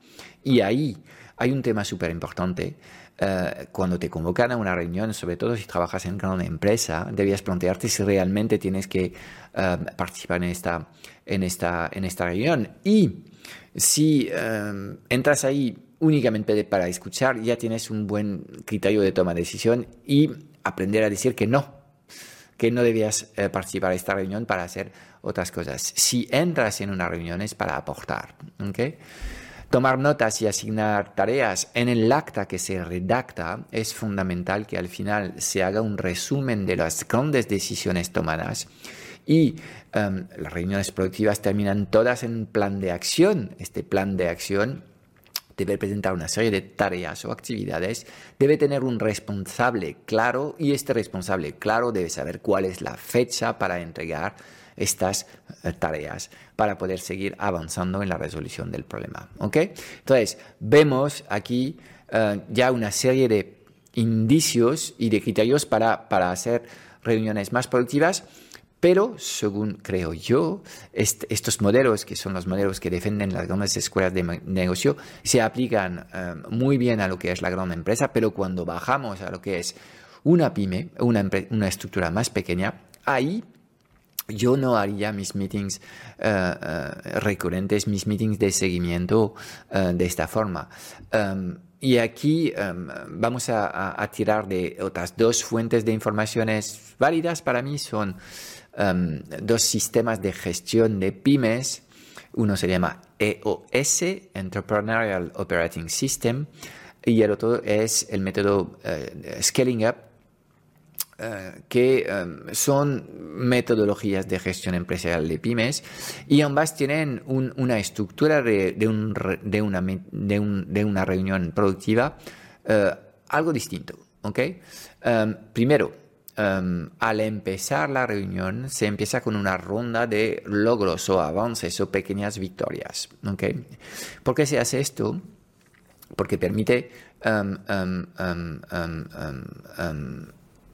y 0.42 0.62
ahí 0.62 1.04
hay 1.36 1.52
un 1.52 1.62
tema 1.62 1.84
súper 1.84 2.12
importante. 2.12 2.78
Eh, 3.18 3.68
cuando 3.74 4.00
te 4.00 4.10
convocan 4.10 4.54
a 4.54 4.56
una 4.56 4.74
reunión, 4.74 5.14
sobre 5.14 5.36
todo 5.36 5.58
si 5.58 5.66
trabajas 5.66 6.06
en 6.06 6.26
una 6.26 6.46
empresa, 6.46 7.06
debías 7.12 7.42
plantearte 7.42 7.90
si 7.90 8.04
realmente 8.04 8.58
tienes 8.58 8.88
que 8.88 9.12
eh, 9.54 9.78
participar 9.98 10.42
en 10.46 10.50
esta, 10.50 10.88
en, 11.26 11.44
esta, 11.44 11.90
en 11.92 12.06
esta 12.06 12.24
reunión. 12.24 12.70
Y 12.86 13.26
si 13.76 14.30
entras 15.10 15.44
ahí 15.44 15.91
únicamente 16.02 16.64
para 16.66 16.88
escuchar, 16.88 17.40
ya 17.42 17.58
tienes 17.58 17.90
un 17.90 18.08
buen 18.08 18.44
criterio 18.66 19.02
de 19.02 19.12
toma 19.12 19.34
de 19.34 19.42
decisión 19.42 19.88
y 20.06 20.30
aprender 20.64 21.04
a 21.04 21.10
decir 21.10 21.36
que 21.36 21.48
no, 21.48 21.74
que 22.58 22.72
no 22.72 22.84
debías 22.84 23.32
eh, 23.38 23.50
participar 23.50 23.92
en 23.92 23.96
esta 23.96 24.14
reunión 24.14 24.46
para 24.46 24.64
hacer 24.64 24.92
otras 25.22 25.52
cosas. 25.52 25.94
Si 25.96 26.28
entras 26.32 26.82
en 26.82 26.90
una 26.90 27.08
reunión 27.08 27.42
es 27.42 27.56
para 27.56 27.78
aportar. 27.78 28.36
Tomar 29.70 30.00
notas 30.00 30.42
y 30.42 30.48
asignar 30.48 31.16
tareas 31.16 31.72
en 31.74 31.88
el 31.88 32.12
acta 32.12 32.48
que 32.48 32.60
se 32.60 32.84
redacta 32.84 33.68
es 33.72 33.94
fundamental 33.94 34.68
que 34.68 34.78
al 34.78 34.90
final 34.90 35.36
se 35.38 35.64
haga 35.64 35.82
un 35.82 35.98
resumen 35.98 36.66
de 36.66 36.76
las 36.76 37.08
grandes 37.08 37.48
decisiones 37.48 38.12
tomadas 38.12 38.68
y 39.26 39.56
em, 39.94 40.28
las 40.38 40.52
reuniones 40.52 40.92
productivas 40.92 41.42
terminan 41.42 41.90
todas 41.90 42.24
en 42.24 42.48
plan 42.48 42.82
de 42.82 42.92
acción. 42.92 43.56
Este 43.60 43.84
plan 43.84 44.18
de 44.18 44.28
acción 44.28 44.84
debe 45.58 45.78
presentar 45.78 46.14
una 46.14 46.28
serie 46.28 46.52
de 46.52 46.62
tareas 46.62 47.26
o 47.26 47.32
actividades, 47.32 48.06
debe 48.40 48.58
tener 48.58 48.84
un 48.84 49.00
responsable 49.00 49.98
claro 50.06 50.56
y 50.58 50.72
este 50.72 50.94
responsable 50.94 51.54
claro 51.54 51.92
debe 51.92 52.10
saber 52.10 52.42
cuál 52.42 52.66
es 52.66 52.82
la 52.82 52.96
fecha 52.96 53.58
para 53.58 53.82
entregar 53.82 54.36
estas 54.76 55.28
eh, 55.64 55.74
tareas 55.74 56.30
para 56.56 56.78
poder 56.78 57.00
seguir 57.00 57.36
avanzando 57.38 58.02
en 58.02 58.10
la 58.10 58.18
resolución 58.18 58.72
del 58.72 58.84
problema. 58.84 59.30
¿ok? 59.38 59.58
Entonces, 60.00 60.38
vemos 60.60 61.24
aquí 61.30 61.78
eh, 62.10 62.42
ya 62.50 62.72
una 62.72 62.92
serie 62.92 63.28
de 63.28 63.62
indicios 63.94 64.96
y 64.98 65.10
de 65.10 65.22
criterios 65.22 65.66
para, 65.66 66.08
para 66.10 66.32
hacer 66.32 66.64
reuniones 67.04 67.52
más 67.52 67.68
productivas 67.68 68.24
pero, 68.82 69.14
según 69.20 69.74
creo 69.74 70.12
yo, 70.12 70.64
estos 70.92 71.62
modelos, 71.62 72.04
que 72.04 72.16
son 72.16 72.34
los 72.34 72.48
modelos 72.48 72.80
que 72.80 72.90
defienden 72.90 73.32
las 73.32 73.46
grandes 73.46 73.78
escuelas 73.78 74.12
de 74.12 74.42
negocio, 74.44 74.98
se 75.22 75.40
aplican 75.40 76.08
eh, 76.12 76.34
muy 76.50 76.80
bien 76.80 77.00
a 77.00 77.08
lo 77.08 77.20
que 77.20 77.32
es 77.32 77.44
la 77.44 77.52
gran 77.52 77.72
empresa, 77.72 78.12
pero 78.12 78.32
cuando 78.32 78.66
bajamos 78.66 79.22
a 79.22 79.30
lo 79.30 79.40
que 79.40 79.60
es 79.60 79.76
una 80.24 80.52
pyme, 80.52 80.90
una, 80.98 81.68
estructura 81.68 82.10
más 82.10 82.32
pequeña, 82.32 82.82
ahí 83.06 83.44
yo 84.28 84.58
no 84.58 84.76
haría 84.76 85.14
mis 85.14 85.36
meetings 85.36 85.80
eh, 86.18 86.56
eh, 86.60 87.20
recurrentes, 87.20 87.88
mis 87.88 88.08
meetings 88.08 88.40
de 88.40 88.52
seguimiento 88.52 89.36
de 89.72 90.06
esta 90.06 90.28
forma. 90.28 90.70
Em, 91.12 91.56
y 91.80 91.98
aquí 91.98 92.54
em, 92.56 92.88
vamos 93.10 93.50
a, 93.50 94.02
a, 94.02 94.12
tirar 94.12 94.48
de 94.48 94.78
otras 94.82 95.18
dos 95.18 95.44
fuentes 95.44 95.84
de 95.84 95.92
informaciones 95.92 96.96
válidas 97.00 97.42
para 97.42 97.64
mí, 97.64 97.80
son 97.80 98.16
Um, 98.78 99.20
dos 99.42 99.64
sistemas 99.64 100.22
de 100.22 100.32
gestión 100.32 101.00
de 101.00 101.12
pymes. 101.12 101.84
Uno 102.34 102.56
se 102.56 102.68
llama 102.68 103.02
EOS, 103.20 104.04
Entrepreneurial 104.34 105.34
Operating 105.36 105.90
System, 105.90 106.46
y 107.04 107.22
el 107.22 107.32
otro 107.32 107.62
es 107.64 108.08
el 108.10 108.22
método 108.22 108.80
uh, 108.86 109.42
Scaling 109.42 109.88
Up, 109.88 109.96
eh, 111.24 111.62
que 111.70 112.08
em, 112.10 112.52
son 112.52 113.06
metodologías 113.38 114.28
de 114.28 114.40
gestión 114.40 114.74
empresarial 114.74 115.28
de 115.28 115.38
pymes 115.38 115.84
y 116.28 116.42
ambas 116.42 116.76
tienen 116.76 117.22
una 117.28 117.78
estructura 117.78 118.42
de, 118.42 118.74
una, 119.62 121.06
reunión 121.06 121.52
productiva 121.54 122.18
eh, 122.66 122.92
algo 123.30 123.54
distinto. 123.54 124.00
Em, 125.04 125.36
primero, 125.54 125.94
em, 126.38 126.90
al 127.00 127.20
empezar 127.20 127.90
la 127.90 128.08
reunión 128.08 128.70
se 128.70 128.86
empieza 128.86 129.22
con 129.22 129.36
una 129.36 129.58
ronda 129.58 130.08
de 130.08 130.44
logros 130.46 131.10
o 131.10 131.22
avances 131.22 131.80
o 131.82 131.92
pequeñas 131.92 132.38
victorias. 132.38 133.10
¿Por 134.24 134.36
qué 134.36 134.46
se 134.46 134.60
hace 134.60 134.80
esto? 134.80 135.22
Porque 136.16 136.38
permite 136.38 136.92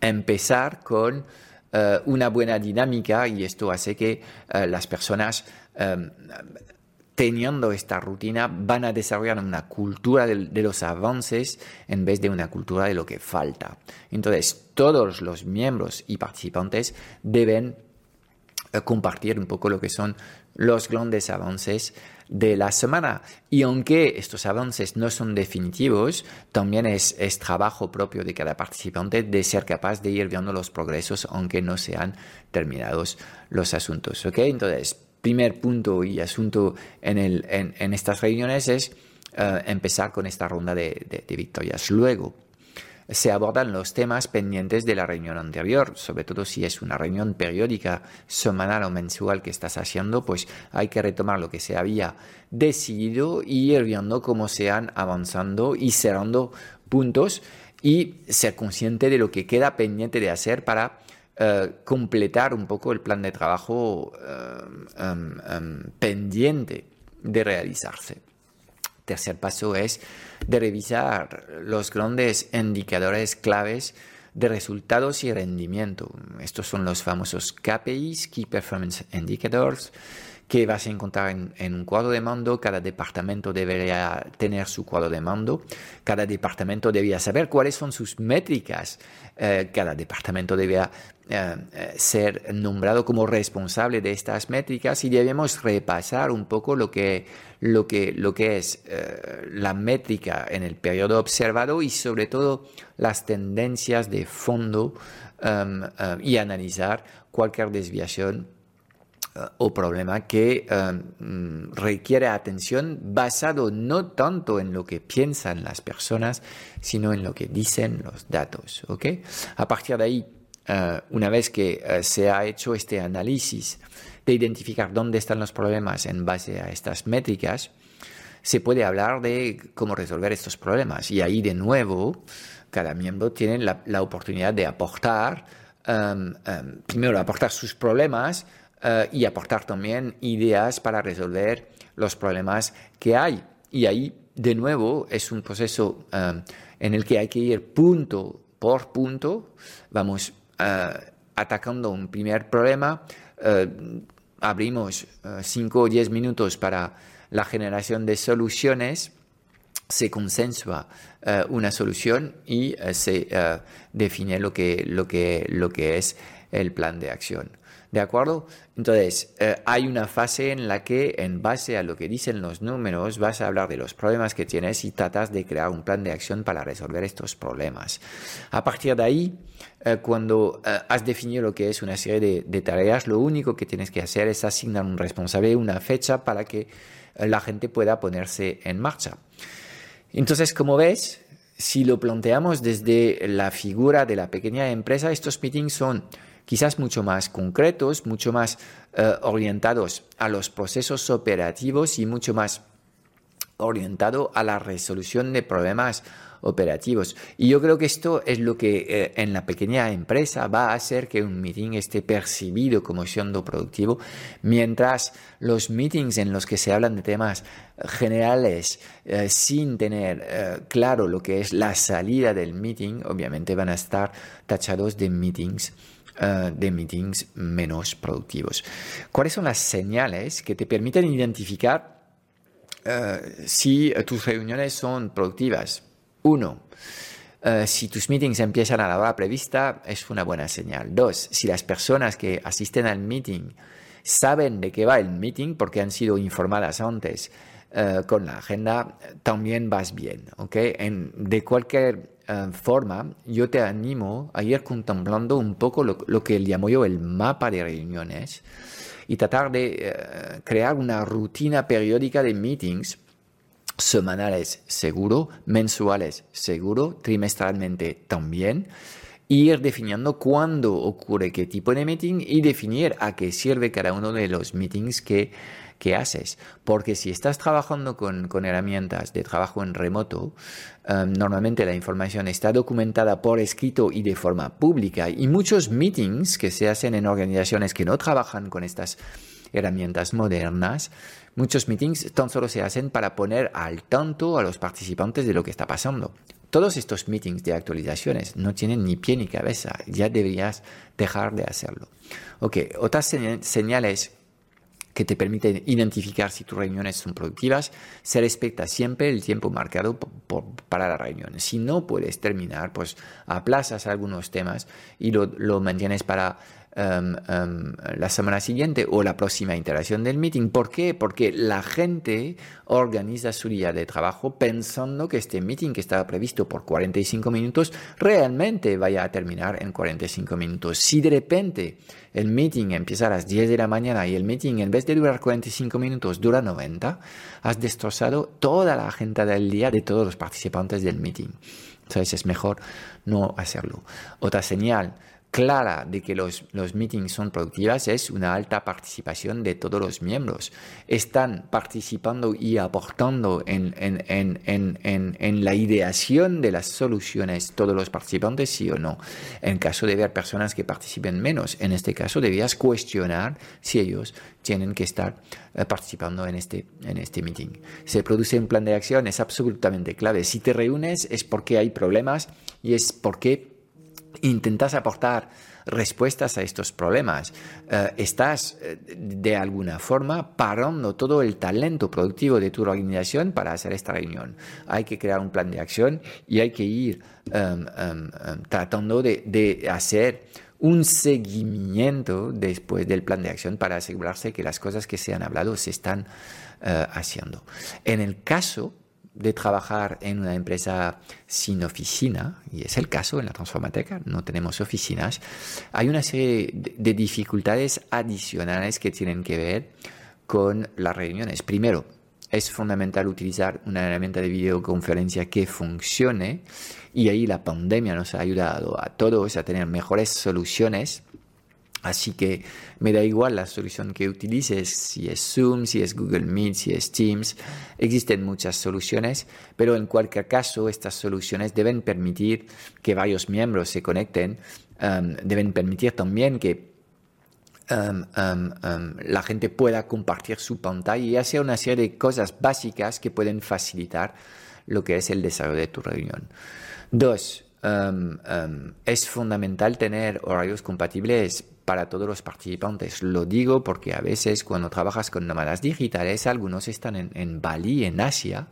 empezar 0.02 0.84
con 0.84 1.26
eh, 1.72 2.00
una 2.06 2.30
buena 2.30 2.58
dinámica 2.60 3.28
y 3.28 3.44
esto 3.44 3.72
hace 3.72 3.96
que 3.96 4.22
eh, 4.54 4.68
las 4.68 4.88
personas 4.88 5.44
em, 5.76 6.10
teniendo 7.17 7.71
esta 7.71 8.00
rutina 8.00 8.47
van 8.47 8.86
a 8.86 8.93
desarrollar 8.93 9.39
una 9.39 9.67
cultura 9.67 10.27
de, 10.27 10.62
los 10.62 10.83
avances 10.83 11.59
en 11.88 12.05
vez 12.05 12.21
de 12.21 12.29
una 12.29 12.51
cultura 12.51 12.86
de 12.86 12.93
lo 12.93 13.07
que 13.07 13.17
falta. 13.17 13.79
Entonces, 14.12 14.67
todos 14.75 15.24
los 15.24 15.43
miembros 15.43 16.03
y 16.05 16.17
participantes 16.17 16.93
deben 17.24 17.75
eh, 18.71 18.81
compartir 18.81 19.39
un 19.39 19.47
poco 19.47 19.67
lo 19.67 19.79
que 19.79 19.89
son 19.89 20.15
los 20.53 20.89
grandes 20.89 21.31
avances 21.31 21.95
de 22.29 22.55
la 22.55 22.71
semana. 22.71 23.24
Y 23.50 23.63
aunque 23.63 24.19
estos 24.19 24.45
avances 24.45 24.95
no 24.95 25.09
son 25.09 25.33
definitivos, 25.33 26.24
también 26.51 26.86
es, 26.86 27.15
trabajo 27.39 27.91
propio 27.91 28.24
de 28.24 28.36
cada 28.36 28.55
participante 28.55 29.24
de 29.24 29.43
ser 29.43 29.65
capaz 29.65 30.03
de 30.03 30.12
ir 30.12 30.27
viendo 30.27 30.53
los 30.53 30.69
progresos 30.69 31.27
aunque 31.31 31.63
no 31.63 31.77
sean 31.77 32.15
terminados 32.51 33.17
los 33.50 33.74
asuntos. 33.74 34.24
¿ok? 34.24 34.38
Entonces, 34.38 35.07
primer 35.21 35.59
punto 35.59 36.03
y 36.03 36.19
asunto 36.19 36.75
en, 37.01 37.17
el, 37.17 37.45
en, 37.50 37.93
estas 37.93 38.21
reuniones 38.21 38.67
es 38.67 38.91
eh, 39.36 39.63
empezar 39.65 40.12
con 40.12 40.25
esta 40.25 40.47
ronda 40.47 40.75
de 40.75 41.25
victorias. 41.29 41.91
Luego, 41.91 42.33
se 43.09 43.31
abordan 43.31 43.71
los 43.71 43.93
temas 43.93 44.27
pendientes 44.27 44.86
de 44.86 44.95
la 44.95 45.05
reunión 45.05 45.38
anterior, 45.38 45.93
sobre 45.95 46.24
todo 46.24 46.43
si 46.43 46.65
es 46.65 46.81
una 46.81 46.97
reunión 46.97 47.36
periódica, 47.36 48.03
semanal 48.27 48.83
o 48.83 48.89
mensual 48.89 49.41
que 49.41 49.50
estás 49.50 49.77
haciendo, 49.77 50.25
pues 50.25 50.47
hay 50.71 50.89
que 50.89 51.01
retomar 51.01 51.39
lo 51.39 51.50
que 51.50 51.59
se 51.59 51.77
había 51.77 52.15
decidido 52.51 53.41
y 53.43 53.74
ir 53.74 53.83
viendo 53.83 54.21
cómo 54.21 54.47
se 54.47 54.71
han 54.71 54.91
avanzando 54.95 55.75
y 55.75 55.91
cerrando 55.91 56.51
puntos 56.89 57.41
y 57.81 58.15
ser 58.27 58.55
consciente 58.55 59.09
de 59.09 59.17
lo 59.17 59.31
que 59.31 59.45
queda 59.45 59.77
pendiente 59.77 60.19
de 60.19 60.29
hacer 60.29 60.65
para 60.65 61.00
eh, 61.39 61.72
completar 61.84 62.53
un 62.53 62.67
poco 62.67 62.91
el 62.91 63.01
plan 63.01 63.22
de 63.22 63.32
trabajo 63.32 64.12
eh, 64.20 64.63
em, 64.98 65.38
em, 65.48 65.84
pendiente 66.00 66.86
de 67.24 67.44
realizarse 67.44 68.27
tercer 69.08 69.39
paso 69.39 69.75
es 69.75 70.01
de 70.46 70.60
revisar 70.60 71.48
los 71.63 71.89
grandes 71.91 72.50
indicadores 72.53 73.36
claves 73.36 73.96
de 74.34 74.50
resultados 74.50 75.24
y 75.24 75.34
rendimiento. 75.34 76.12
Estos 76.39 76.67
son 76.67 76.86
los 76.86 77.01
famosos 77.01 77.53
KPIs, 77.53 78.27
Key 78.27 78.46
Performance 78.46 79.06
Indicators, 79.13 79.91
que 80.48 80.66
vas 80.66 80.88
a 80.88 80.89
encontrar 80.89 81.30
en, 81.30 81.74
un 81.74 81.86
cuadro 81.86 82.10
de 82.10 82.22
mando. 82.22 82.60
Cada 82.62 82.80
departamento 82.80 83.51
debería 83.51 84.25
tener 84.38 84.68
su 84.68 84.86
cuadro 84.86 85.10
de 85.10 85.20
mando. 85.20 85.62
Cada 86.04 86.25
departamento 86.25 86.92
debía 86.92 87.20
saber 87.20 87.50
cuáles 87.50 87.75
son 87.75 87.92
sus 87.92 88.20
métricas. 88.20 89.00
Eh, 89.36 89.70
cada 89.74 89.94
departamento 89.94 90.56
debía 90.56 90.89
eh, 91.30 91.56
eh, 91.74 91.94
ser 91.98 92.54
nombrado 92.54 93.04
como 93.04 93.25
responsable 93.25 94.00
de 94.00 94.12
estas 94.12 94.50
métricas 94.50 95.04
y 95.04 95.10
debemos 95.10 95.62
repasar 95.63 96.32
un 96.32 96.46
poco 96.46 96.77
lo 96.77 96.89
que, 96.92 97.25
lo 97.60 97.86
que, 97.86 98.13
lo 98.13 98.34
que 98.34 98.58
es 98.58 98.84
la 99.51 99.74
métrica 99.74 100.46
en 100.50 100.63
el 100.63 100.75
periodo 100.75 101.20
observado 101.20 101.82
y 101.82 101.89
sobre 101.89 102.27
todo 102.27 102.70
las 102.96 103.25
tendencias 103.25 104.10
de 104.10 104.25
fondo 104.25 104.94
y 106.22 106.38
analizar 106.38 107.04
cualquier 107.32 107.70
desviación 107.70 108.48
eh, 108.48 108.57
o 109.58 109.74
problema 109.74 110.27
que 110.27 110.65
mm, 111.20 111.74
requiere 111.74 112.27
atención 112.27 113.00
basado 113.01 113.72
no 113.72 114.08
tanto 114.08 114.60
en 114.60 114.74
lo 114.74 114.86
que 114.86 115.00
piensan 115.00 115.63
las 115.63 115.82
personas, 115.82 116.41
sino 116.82 117.13
en 117.13 117.23
lo 117.23 117.34
que 117.34 117.47
dicen 117.47 118.02
los 118.04 118.28
datos. 118.30 118.84
¿okay? 118.88 119.21
A 119.56 119.67
partir 119.67 119.97
de 119.97 120.04
ahí, 120.04 120.26
eh, 120.65 121.02
una 121.12 121.30
vez 121.30 121.50
que 121.50 122.00
se 122.02 122.30
ha 122.30 122.45
hecho 122.45 122.73
este 122.76 123.00
análisis 123.00 123.80
de 124.26 124.34
identificar 124.34 124.91
dónde 124.93 125.17
están 125.17 125.39
los 125.39 125.52
problemas 125.52 126.06
en 126.06 126.26
base 126.26 126.60
a 126.60 126.69
estas 126.69 127.08
métricas, 127.08 127.71
se 128.41 128.62
puede 128.62 128.86
hablar 128.86 129.21
de 129.21 129.71
cómo 129.73 129.93
resolver 129.93 130.32
estos 130.32 130.56
problemas. 130.56 131.12
Y 131.12 131.21
ahí 131.21 131.41
de 131.41 131.54
nuevo, 131.54 132.23
cada 132.69 132.93
miembro 132.93 133.34
tiene 133.34 133.58
la, 133.58 134.02
oportunidad 134.02 134.54
de 134.54 134.65
aportar, 134.65 135.45
primero 136.86 137.19
aportar 137.19 137.52
sus 137.52 137.76
problemas, 137.76 138.45
eh, 138.84 139.10
y 139.12 139.26
aportar 139.26 139.66
también 139.66 140.16
ideas 140.22 140.80
para 140.80 141.02
resolver 141.02 141.68
los 141.96 142.16
problemas 142.16 142.76
que 143.00 143.16
hay. 143.16 143.44
Y 143.72 143.88
ahí, 143.88 144.13
de 144.36 144.54
nuevo, 144.54 145.08
es 145.10 145.32
un 145.32 145.42
proceso 145.42 146.06
eh, 146.12 146.44
en 146.80 146.94
el 146.94 147.04
que 147.04 147.18
hay 147.18 147.28
que 147.28 147.40
ir 147.40 147.74
punto 147.74 148.40
por 148.60 148.92
punto. 148.92 149.56
Vamos 149.90 150.32
eh, 150.60 150.90
atacando 151.36 151.90
un 151.90 152.08
primer 152.08 152.50
problema, 152.50 153.04
abrimos 154.42 155.06
5 155.42 155.80
o 155.80 155.88
10 155.88 156.10
minutos 156.10 156.58
para 156.58 156.96
la 157.30 157.46
generación 157.46 158.08
de 158.08 158.16
soluciones 158.16 159.12
se 159.88 160.10
consensua 160.10 160.88
una 161.50 161.72
solución 161.72 162.36
y 162.48 162.76
se 162.94 163.28
define 163.94 164.40
lo 164.40 164.52
que, 164.52 164.84
lo, 164.88 165.08
que, 165.08 165.46
lo 165.50 165.70
que 165.70 166.00
es 166.00 166.18
el 166.52 166.72
plan 166.72 167.00
de 167.00 167.12
acción. 167.12 167.52
¿De 167.91 168.02
acuerdo? 168.02 168.47
Entonces, 168.76 169.34
eh, 169.39 169.56
hay 169.65 169.88
una 169.88 170.08
fase 170.08 170.52
en 170.52 170.67
la 170.67 170.84
que, 170.84 171.15
en 171.19 171.41
base 171.41 171.78
a 171.78 171.84
lo 171.84 171.95
que 171.95 172.10
dicen 172.10 172.41
los 172.41 172.62
números, 172.62 173.17
vas 173.17 173.39
a 173.39 173.47
hablar 173.47 173.69
de 173.69 173.78
los 173.78 173.93
problemas 173.93 174.36
que 174.36 174.45
tienes 174.45 174.84
y 174.84 174.91
tratas 174.91 175.32
de 175.32 175.45
crear 175.45 175.69
un 175.69 175.84
plan 175.84 176.04
de 176.04 176.12
acción 176.12 176.43
para 176.43 176.65
resolver 176.65 177.04
estos 177.06 177.36
problemas. 177.36 178.02
A 178.52 178.63
partir 178.63 178.95
de 178.95 179.04
ahí, 179.04 179.39
eh, 179.86 179.97
cuando 180.02 180.62
eh, 180.65 180.80
has 180.89 181.06
definido 181.06 181.43
lo 181.43 181.56
que 181.56 181.69
es 181.69 181.82
una 181.82 181.95
serie 181.95 182.43
de, 182.45 182.62
tareas, 182.62 183.08
lo 183.08 183.19
único 183.19 183.56
que 183.56 183.65
tienes 183.65 183.89
que 183.89 184.02
hacer 184.02 184.28
es 184.28 184.43
asignar 184.43 184.84
un 184.84 184.97
responsable, 184.97 185.56
una 185.56 185.80
fecha 185.80 186.26
para 186.26 186.43
que 186.43 186.67
la 187.15 187.39
gente 187.39 187.69
pueda 187.69 188.00
ponerse 188.00 188.60
en 188.63 188.80
marcha. 188.80 189.17
Entonces, 190.12 190.54
como 190.54 190.76
ves, 190.76 191.21
si 191.58 191.84
lo 191.86 192.00
planteamos 192.00 192.62
desde 192.62 193.28
la 193.28 193.50
figura 193.50 194.06
de 194.06 194.15
la 194.15 194.30
pequeña 194.30 194.69
empresa, 194.69 195.12
estos 195.12 195.41
meetings 195.41 195.73
son 195.73 196.04
quizás 196.47 196.79
mucho 196.79 197.03
más 197.03 197.27
concretos, 197.27 198.05
mucho 198.05 198.31
más 198.31 198.57
eh, 198.93 199.15
orientados 199.21 200.05
a 200.17 200.29
los 200.29 200.49
procesos 200.49 201.10
operativos 201.10 201.99
y 201.99 202.05
mucho 202.05 202.33
más 202.33 202.62
orientado 203.57 204.31
a 204.33 204.43
la 204.43 204.57
resolución 204.57 205.33
de 205.33 205.43
problemas 205.43 206.03
operativos. 206.39 207.17
Y 207.38 207.49
yo 207.49 207.60
creo 207.62 207.77
que 207.77 207.86
esto 207.86 208.23
es 208.25 208.39
lo 208.39 208.57
que 208.57 208.86
eh, 208.88 209.13
en 209.17 209.33
la 209.33 209.45
pequeña 209.45 209.91
empresa 209.91 210.47
va 210.47 210.69
a 210.69 210.75
hacer 210.75 211.10
que 211.10 211.21
un 211.21 211.41
meeting 211.41 211.73
esté 211.73 212.01
percibido 212.01 212.81
como 212.81 213.05
siendo 213.05 213.43
productivo, 213.43 213.99
mientras 214.41 215.12
los 215.39 215.69
meetings 215.69 216.17
en 216.17 216.31
los 216.31 216.45
que 216.45 216.55
se 216.55 216.71
hablan 216.71 216.95
de 216.95 217.01
temas 217.01 217.43
generales 217.89 218.79
eh, 219.03 219.27
sin 219.27 219.77
tener 219.77 220.63
claro 220.69 221.10
lo 221.10 221.21
que 221.21 221.41
es 221.41 221.51
la 221.51 221.75
salida 221.75 222.33
del 222.33 222.53
meeting, 222.53 223.01
obviamente 223.03 223.53
van 223.53 223.67
a 223.67 223.73
estar 223.73 224.13
tachados 224.45 224.95
de 224.95 225.10
meetings 225.10 225.73
eh, 226.19 226.51
de 226.56 226.71
meetings 226.71 227.27
menos 227.36 227.93
productivos. 227.93 228.63
¿Cuáles 229.12 229.34
son 229.34 229.43
las 229.43 229.60
señales 229.60 230.41
que 230.41 230.56
te 230.56 230.65
permiten 230.65 231.06
identificar 231.06 232.01
eh, 232.84 233.43
si 233.45 233.93
tus 234.03 234.25
reuniones 234.25 234.73
son 234.73 235.12
productivas? 235.12 235.84
Uno, 236.23 236.63
eh, 237.43 237.67
si 237.67 237.88
tus 237.88 238.10
meetings 238.10 238.39
empiezan 238.39 238.80
a 238.80 238.88
la 238.88 238.97
hora 238.97 239.15
prevista, 239.15 239.84
es 239.86 240.10
una 240.10 240.23
buena 240.23 240.47
señal. 240.47 240.95
Dos, 240.95 241.30
si 241.32 241.45
las 241.45 241.62
personas 241.62 242.17
que 242.17 242.41
asisten 242.43 242.88
al 242.88 242.97
meeting 242.97 243.51
saben 244.01 244.60
de 244.60 244.71
qué 244.71 244.88
va 244.88 244.99
el 244.99 245.10
meeting 245.10 245.53
porque 245.53 245.82
han 245.82 245.91
sido 245.91 246.17
informadas 246.17 246.82
antes 246.82 247.32
con 248.08 248.25
la 248.25 248.38
agenda, 248.38 248.97
también 249.21 249.69
vas 249.69 249.93
bien. 249.93 250.32
¿okay? 250.38 250.73
De 251.15 251.43
cualquier 251.43 252.16
eh, 252.28 252.48
forma, 252.52 253.13
yo 253.26 253.50
te 253.50 253.62
animo 253.62 254.32
a 254.34 254.44
ir 254.44 254.63
contemplando 254.63 255.38
un 255.38 255.56
poco 255.56 255.84
lo, 255.84 256.24
que 256.24 256.40
llamo 256.40 256.70
yo 256.70 256.84
el 256.86 257.00
mapa 257.00 257.50
de 257.50 257.63
reuniones 257.63 258.44
y 259.08 259.16
tratar 259.16 259.52
de 259.52 259.76
eh, 259.80 260.42
crear 260.44 260.76
una 260.76 261.06
rutina 261.06 261.68
periódica 261.68 262.22
de 262.24 262.34
meetings 262.34 263.00
semanales 263.78 264.63
seguro, 264.68 265.30
mensuales 265.46 266.26
seguro, 266.32 267.00
trimestralmente 267.02 268.04
también, 268.08 268.68
ir 269.30 269.62
definiendo 269.62 270.18
cuándo 270.20 270.76
ocurre 270.76 271.32
qué 271.32 271.46
tipo 271.46 271.74
de 271.74 271.86
meeting 271.86 272.22
y 272.26 272.42
definir 272.42 272.96
a 273.00 273.16
qué 273.16 273.32
sirve 273.32 273.72
cada 273.72 273.94
uno 273.94 274.12
de 274.13 274.28
los 274.28 274.54
meetings 274.54 275.02
que, 275.02 275.32
que 275.80 275.96
haces. 275.96 276.38
Porque 276.63 276.96
si 276.96 277.10
estás 277.10 277.38
trabajando 277.38 277.98
con, 277.98 278.28
con 278.28 278.46
herramientas 278.46 279.13
de 279.13 279.24
trabajo 279.24 279.63
en 279.63 279.74
remoto, 279.74 280.34
em, 280.86 281.13
normalmente 281.13 281.66
la 281.66 281.76
información 281.76 282.28
está 282.28 282.52
documentada 282.52 283.22
por 283.22 283.40
escrito 283.40 283.92
y 283.92 284.02
de 284.02 284.16
forma 284.16 284.58
pública. 284.58 285.10
Y 285.10 285.28
muchos 285.28 285.70
meetings 285.70 286.38
que 286.38 286.52
se 286.52 286.70
hacen 286.70 286.96
en 286.96 287.08
organizaciones 287.08 287.74
que 287.74 287.86
no 287.86 287.98
trabajan 287.98 288.50
con 288.50 288.63
estas 288.63 288.98
herramientas 289.54 290.13
modernas, 290.13 290.92
muchos 291.36 291.68
meetings 291.68 292.12
tan 292.13 292.30
solo 292.30 292.48
se 292.50 292.62
hacen 292.62 292.90
para 292.90 293.16
poner 293.16 293.52
al 293.54 293.84
tanto 293.84 294.38
a 294.38 294.44
los 294.44 294.58
participantes 294.58 295.26
de 295.26 295.34
lo 295.34 295.44
que 295.44 295.52
está 295.52 295.68
pasando. 295.68 296.12
Todos 296.50 296.78
estos 296.78 297.08
meetings 297.08 297.44
de 297.44 297.54
actualizaciones 297.54 298.36
no 298.38 298.56
tienen 298.56 298.84
ni 298.84 298.96
pie 298.96 299.18
ni 299.18 299.28
cabeza, 299.28 299.78
ya 299.86 300.10
deberías 300.10 300.63
dejar 300.98 301.36
de 301.36 301.44
hacerlo. 301.44 301.90
Ok, 302.40 302.58
otras 302.80 303.13
señales 303.42 304.12
que 304.97 305.05
te 305.05 305.15
permiten 305.15 305.62
identificar 305.67 306.31
si 306.31 306.43
tus 306.43 306.57
reuniones 306.57 306.95
son 306.95 307.13
productivas, 307.13 307.71
se 308.01 308.19
respeta 308.19 308.65
siempre 308.65 309.10
el 309.10 309.23
tiempo 309.23 309.51
marcado 309.51 309.99
para 310.69 310.89
la 310.89 310.97
reunión. 310.97 311.39
Si 311.39 311.60
no 311.60 311.86
puedes 311.86 312.19
terminar, 312.19 312.73
pues 312.73 312.97
aplazas 313.27 313.86
algunos 313.86 314.31
temas 314.31 314.67
y 314.97 315.12
lo, 315.12 315.27
lo 315.38 315.60
mantienes 315.60 316.01
para 316.01 316.39
Em, 316.80 317.16
em, 317.28 317.74
la 317.98 318.08
semana 318.08 318.40
siguiente 318.40 318.86
o 318.88 319.02
la 319.02 319.18
próxima 319.18 319.56
interacción 319.56 320.04
del 320.04 320.20
meeting. 320.20 320.50
¿Por 320.50 320.70
qué? 320.70 320.94
Porque 320.94 321.32
la 321.32 321.63
gente 321.63 322.38
organiza 322.66 323.34
su 323.34 323.50
día 323.50 323.74
de 323.74 323.88
trabajo 323.88 324.38
pensando 324.38 325.08
que 325.08 325.18
este 325.18 325.42
meeting 325.42 325.74
que 325.74 325.82
estaba 325.82 326.06
previsto 326.06 326.48
por 326.48 326.66
45 326.66 327.32
minutos 327.32 327.74
realmente 327.98 328.78
vaya 328.78 329.04
a 329.04 329.12
terminar 329.12 329.58
en 329.60 329.72
45 329.72 330.38
minutos. 330.38 330.78
Si 330.78 331.02
de 331.02 331.10
repente 331.10 331.80
el 332.13 332.28
meeting 332.28 332.70
empieza 332.74 333.08
a 333.08 333.10
las 333.10 333.26
10 333.26 333.50
de 333.50 333.58
la 333.58 333.68
mañana 333.68 334.06
y 334.06 334.16
el 334.16 334.24
meeting 334.24 334.60
en 334.60 334.70
vez 334.70 334.86
de 334.86 334.94
durar 334.94 335.20
45 335.20 335.80
minutos 335.80 336.22
dura 336.22 336.44
90, 336.44 337.00
has 337.42 337.60
destrozado 337.60 338.30
toda 338.38 338.76
la 338.76 338.88
agenda 338.88 339.26
del 339.26 339.50
día 339.50 339.72
de 339.72 339.82
todos 339.82 340.06
los 340.06 340.16
participantes 340.16 340.84
del 340.84 341.00
meeting. 341.00 341.30
Entonces 341.88 342.13
es 342.13 342.26
mejor 342.28 342.58
no 343.06 343.34
hacerlo. 343.36 343.82
Otra 344.20 344.44
señal 344.44 344.94
clara 345.38 345.86
de 345.88 346.02
que 346.02 346.15
los, 346.15 346.45
los 346.52 346.73
meetings 346.73 347.12
son 347.12 347.30
productivas 347.30 347.88
es 347.88 348.10
una 348.10 348.34
alta 348.34 348.65
participación 348.65 349.43
de 349.43 349.54
todos 349.54 349.80
los 349.80 350.02
miembros. 350.02 350.52
Están 350.88 351.45
participando 351.52 352.34
y 352.34 352.58
aportando 352.58 353.43
en, 353.45 353.76
en, 353.78 354.04
en, 354.08 354.80
en, 354.84 355.45
la 355.45 355.54
ideación 355.54 356.41
de 356.41 356.52
las 356.52 356.65
soluciones 356.65 357.52
todos 357.52 357.76
los 357.76 357.91
participantes, 357.91 358.50
sí 358.50 358.71
o 358.71 358.80
no. 358.80 358.97
En 359.43 359.60
caso 359.60 359.86
de 359.86 359.95
ver 359.95 360.12
personas 360.12 360.56
que 360.56 360.63
participen 360.63 361.21
menos, 361.21 361.58
en 361.60 361.71
este 361.71 361.93
caso 361.93 362.19
debías 362.19 362.56
cuestionar 362.56 363.38
si 363.62 363.80
ellos 363.80 364.15
tienen 364.41 364.73
que 364.73 364.86
estar 364.86 365.17
eh, 365.54 365.65
participando 365.65 366.26
en 366.26 366.34
este, 366.34 366.65
en 366.84 366.97
este 366.97 367.21
meeting. 367.21 367.60
Se 367.86 368.02
produce 368.02 368.39
un 368.39 368.47
plan 368.47 368.65
de 368.65 368.73
acción, 368.73 369.06
es 369.06 369.19
absolutamente 369.19 369.95
clave. 369.95 370.23
Si 370.23 370.39
te 370.39 370.52
reúnes 370.52 371.08
es 371.12 371.23
porque 371.23 371.60
hay 371.60 371.69
problemas 371.69 372.28
y 372.63 372.73
es 372.73 372.91
porque 372.91 373.57
intentas 374.21 374.73
aportar 374.73 375.30
respuestas 375.67 376.38
a 376.38 376.41
estos 376.41 376.71
problemas. 376.71 377.34
Eh, 377.69 377.93
estás 377.97 378.58
eh, 378.62 378.77
de 378.97 379.36
alguna 379.36 379.80
forma 379.80 380.36
parando 380.36 380.95
todo 380.95 381.21
el 381.21 381.38
talento 381.38 381.91
productivo 381.91 382.39
de 382.39 382.51
tu 382.51 382.63
organización 382.63 383.32
para 383.32 383.53
hacer 383.53 383.73
esta 383.73 383.93
reunión. 383.93 384.36
Hay 384.67 384.84
que 384.84 384.97
crear 384.97 385.19
un 385.19 385.30
plan 385.30 385.51
de 385.51 385.60
acción 385.60 386.01
y 386.27 386.39
hay 386.39 386.51
que 386.51 386.63
ir 386.63 387.01
em, 387.32 387.65
em, 387.77 388.10
em, 388.25 388.43
tratando 388.49 389.01
de, 389.01 389.67
hacer 389.69 390.27
un 390.60 390.84
seguimiento 390.86 392.32
después 392.32 392.88
del 392.88 393.03
plan 393.03 393.21
de 393.21 393.30
acción 393.30 393.58
para 393.58 393.75
asegurarse 393.75 394.34
que 394.34 394.41
las 394.41 394.60
cosas 394.60 394.88
que 394.88 394.97
se 394.97 395.13
han 395.13 395.21
hablado 395.21 395.56
se 395.56 395.69
están 395.69 396.08
eh, 396.62 396.88
haciendo. 396.91 397.43
En 397.86 397.99
el 397.99 398.23
caso 398.23 398.73
de 399.17 399.34
trabajar 399.34 399.97
en 400.01 400.19
una 400.19 400.36
empresa 400.36 400.99
sin 401.25 401.63
oficina, 401.63 402.41
y 402.51 402.63
es 402.65 402.77
el 402.77 402.88
caso 402.88 403.19
en 403.19 403.25
la 403.25 403.34
Transformateca, 403.34 404.01
no 404.06 404.23
tenemos 404.23 404.62
oficinas, 404.62 405.21
hay 405.71 405.89
una 405.89 406.03
serie 406.03 406.51
de 406.53 406.93
dificultades 406.93 407.82
adicionales 407.89 408.80
que 408.80 408.91
tienen 408.91 409.23
que 409.23 409.38
ver 409.38 409.71
con 410.25 410.69
las 410.75 410.95
reuniones. 410.95 411.41
Primero, 411.41 411.86
es 412.30 412.51
fundamental 412.51 413.08
utilizar 413.08 413.62
una 413.65 413.88
herramienta 413.88 414.21
de 414.21 414.30
videoconferencia 414.30 415.30
que 415.30 415.45
funcione 415.45 416.41
y 416.93 417.10
ahí 417.10 417.25
la 417.25 417.43
pandemia 417.43 417.95
nos 417.95 418.15
ha 418.15 418.19
ayudado 418.19 418.77
a 418.82 418.89
todos 418.89 419.38
a 419.38 419.43
tener 419.43 419.65
mejores 419.65 420.10
soluciones 420.10 421.03
Así 421.84 422.13
que 422.13 422.44
me 422.80 422.92
da 422.92 423.04
igual 423.04 423.36
la 423.36 423.46
solución 423.46 423.94
que 423.94 424.10
utilices, 424.10 424.70
si 424.70 425.08
es 425.08 425.20
Zoom, 425.22 425.66
si 425.66 425.82
es 425.82 425.96
Google 425.96 426.22
Meet, 426.22 426.56
si 426.56 426.74
es 426.74 426.92
Teams. 426.92 427.38
Existen 427.78 428.24
muchas 428.24 428.56
soluciones, 428.56 429.28
pero 429.56 429.76
en 429.76 429.86
cualquier 429.86 430.28
caso 430.28 430.70
estas 430.70 430.96
soluciones 430.96 431.54
deben 431.54 431.82
permitir 431.82 432.48
que 432.82 432.96
varios 432.96 433.30
miembros 433.30 433.70
se 433.70 433.84
conecten, 433.84 434.38
um, 434.82 435.16
deben 435.24 435.54
permitir 435.54 435.92
también 435.94 436.40
que 436.40 436.74
um, 437.70 438.04
um, 438.18 438.96
la 439.06 439.22
gente 439.24 439.50
pueda 439.50 439.88
compartir 439.88 440.40
su 440.40 440.60
pantalla 440.60 441.04
y 441.04 441.16
hacer 441.16 441.42
una 441.42 441.58
serie 441.58 441.90
de 441.90 441.98
cosas 441.98 442.34
básicas 442.40 443.00
que 443.00 443.12
pueden 443.12 443.42
facilitar 443.42 444.16
lo 444.66 444.84
que 444.84 444.98
es 444.98 445.10
el 445.10 445.22
desarrollo 445.22 445.60
de 445.60 445.68
tu 445.68 445.82
reunión. 445.82 446.28
Dos, 446.92 447.46
es 448.86 449.10
fundamental 449.10 449.78
tener 449.78 450.22
horarios 450.24 450.62
compatibles 450.62 451.44
para 451.67 451.89
todos 451.89 452.08
los 452.08 452.21
participantes. 452.21 453.03
Lo 453.03 453.25
digo 453.25 453.62
porque 453.62 453.93
a 453.93 453.99
veces 453.99 454.45
cuando 454.45 454.69
trabajas 454.69 455.12
con 455.12 455.27
nómadas 455.27 455.62
digitales, 455.62 456.25
algunos 456.25 456.69
están 456.69 457.12
en, 457.13 457.41
Bali, 457.41 457.84
en 457.84 457.99
Asia, 457.99 458.47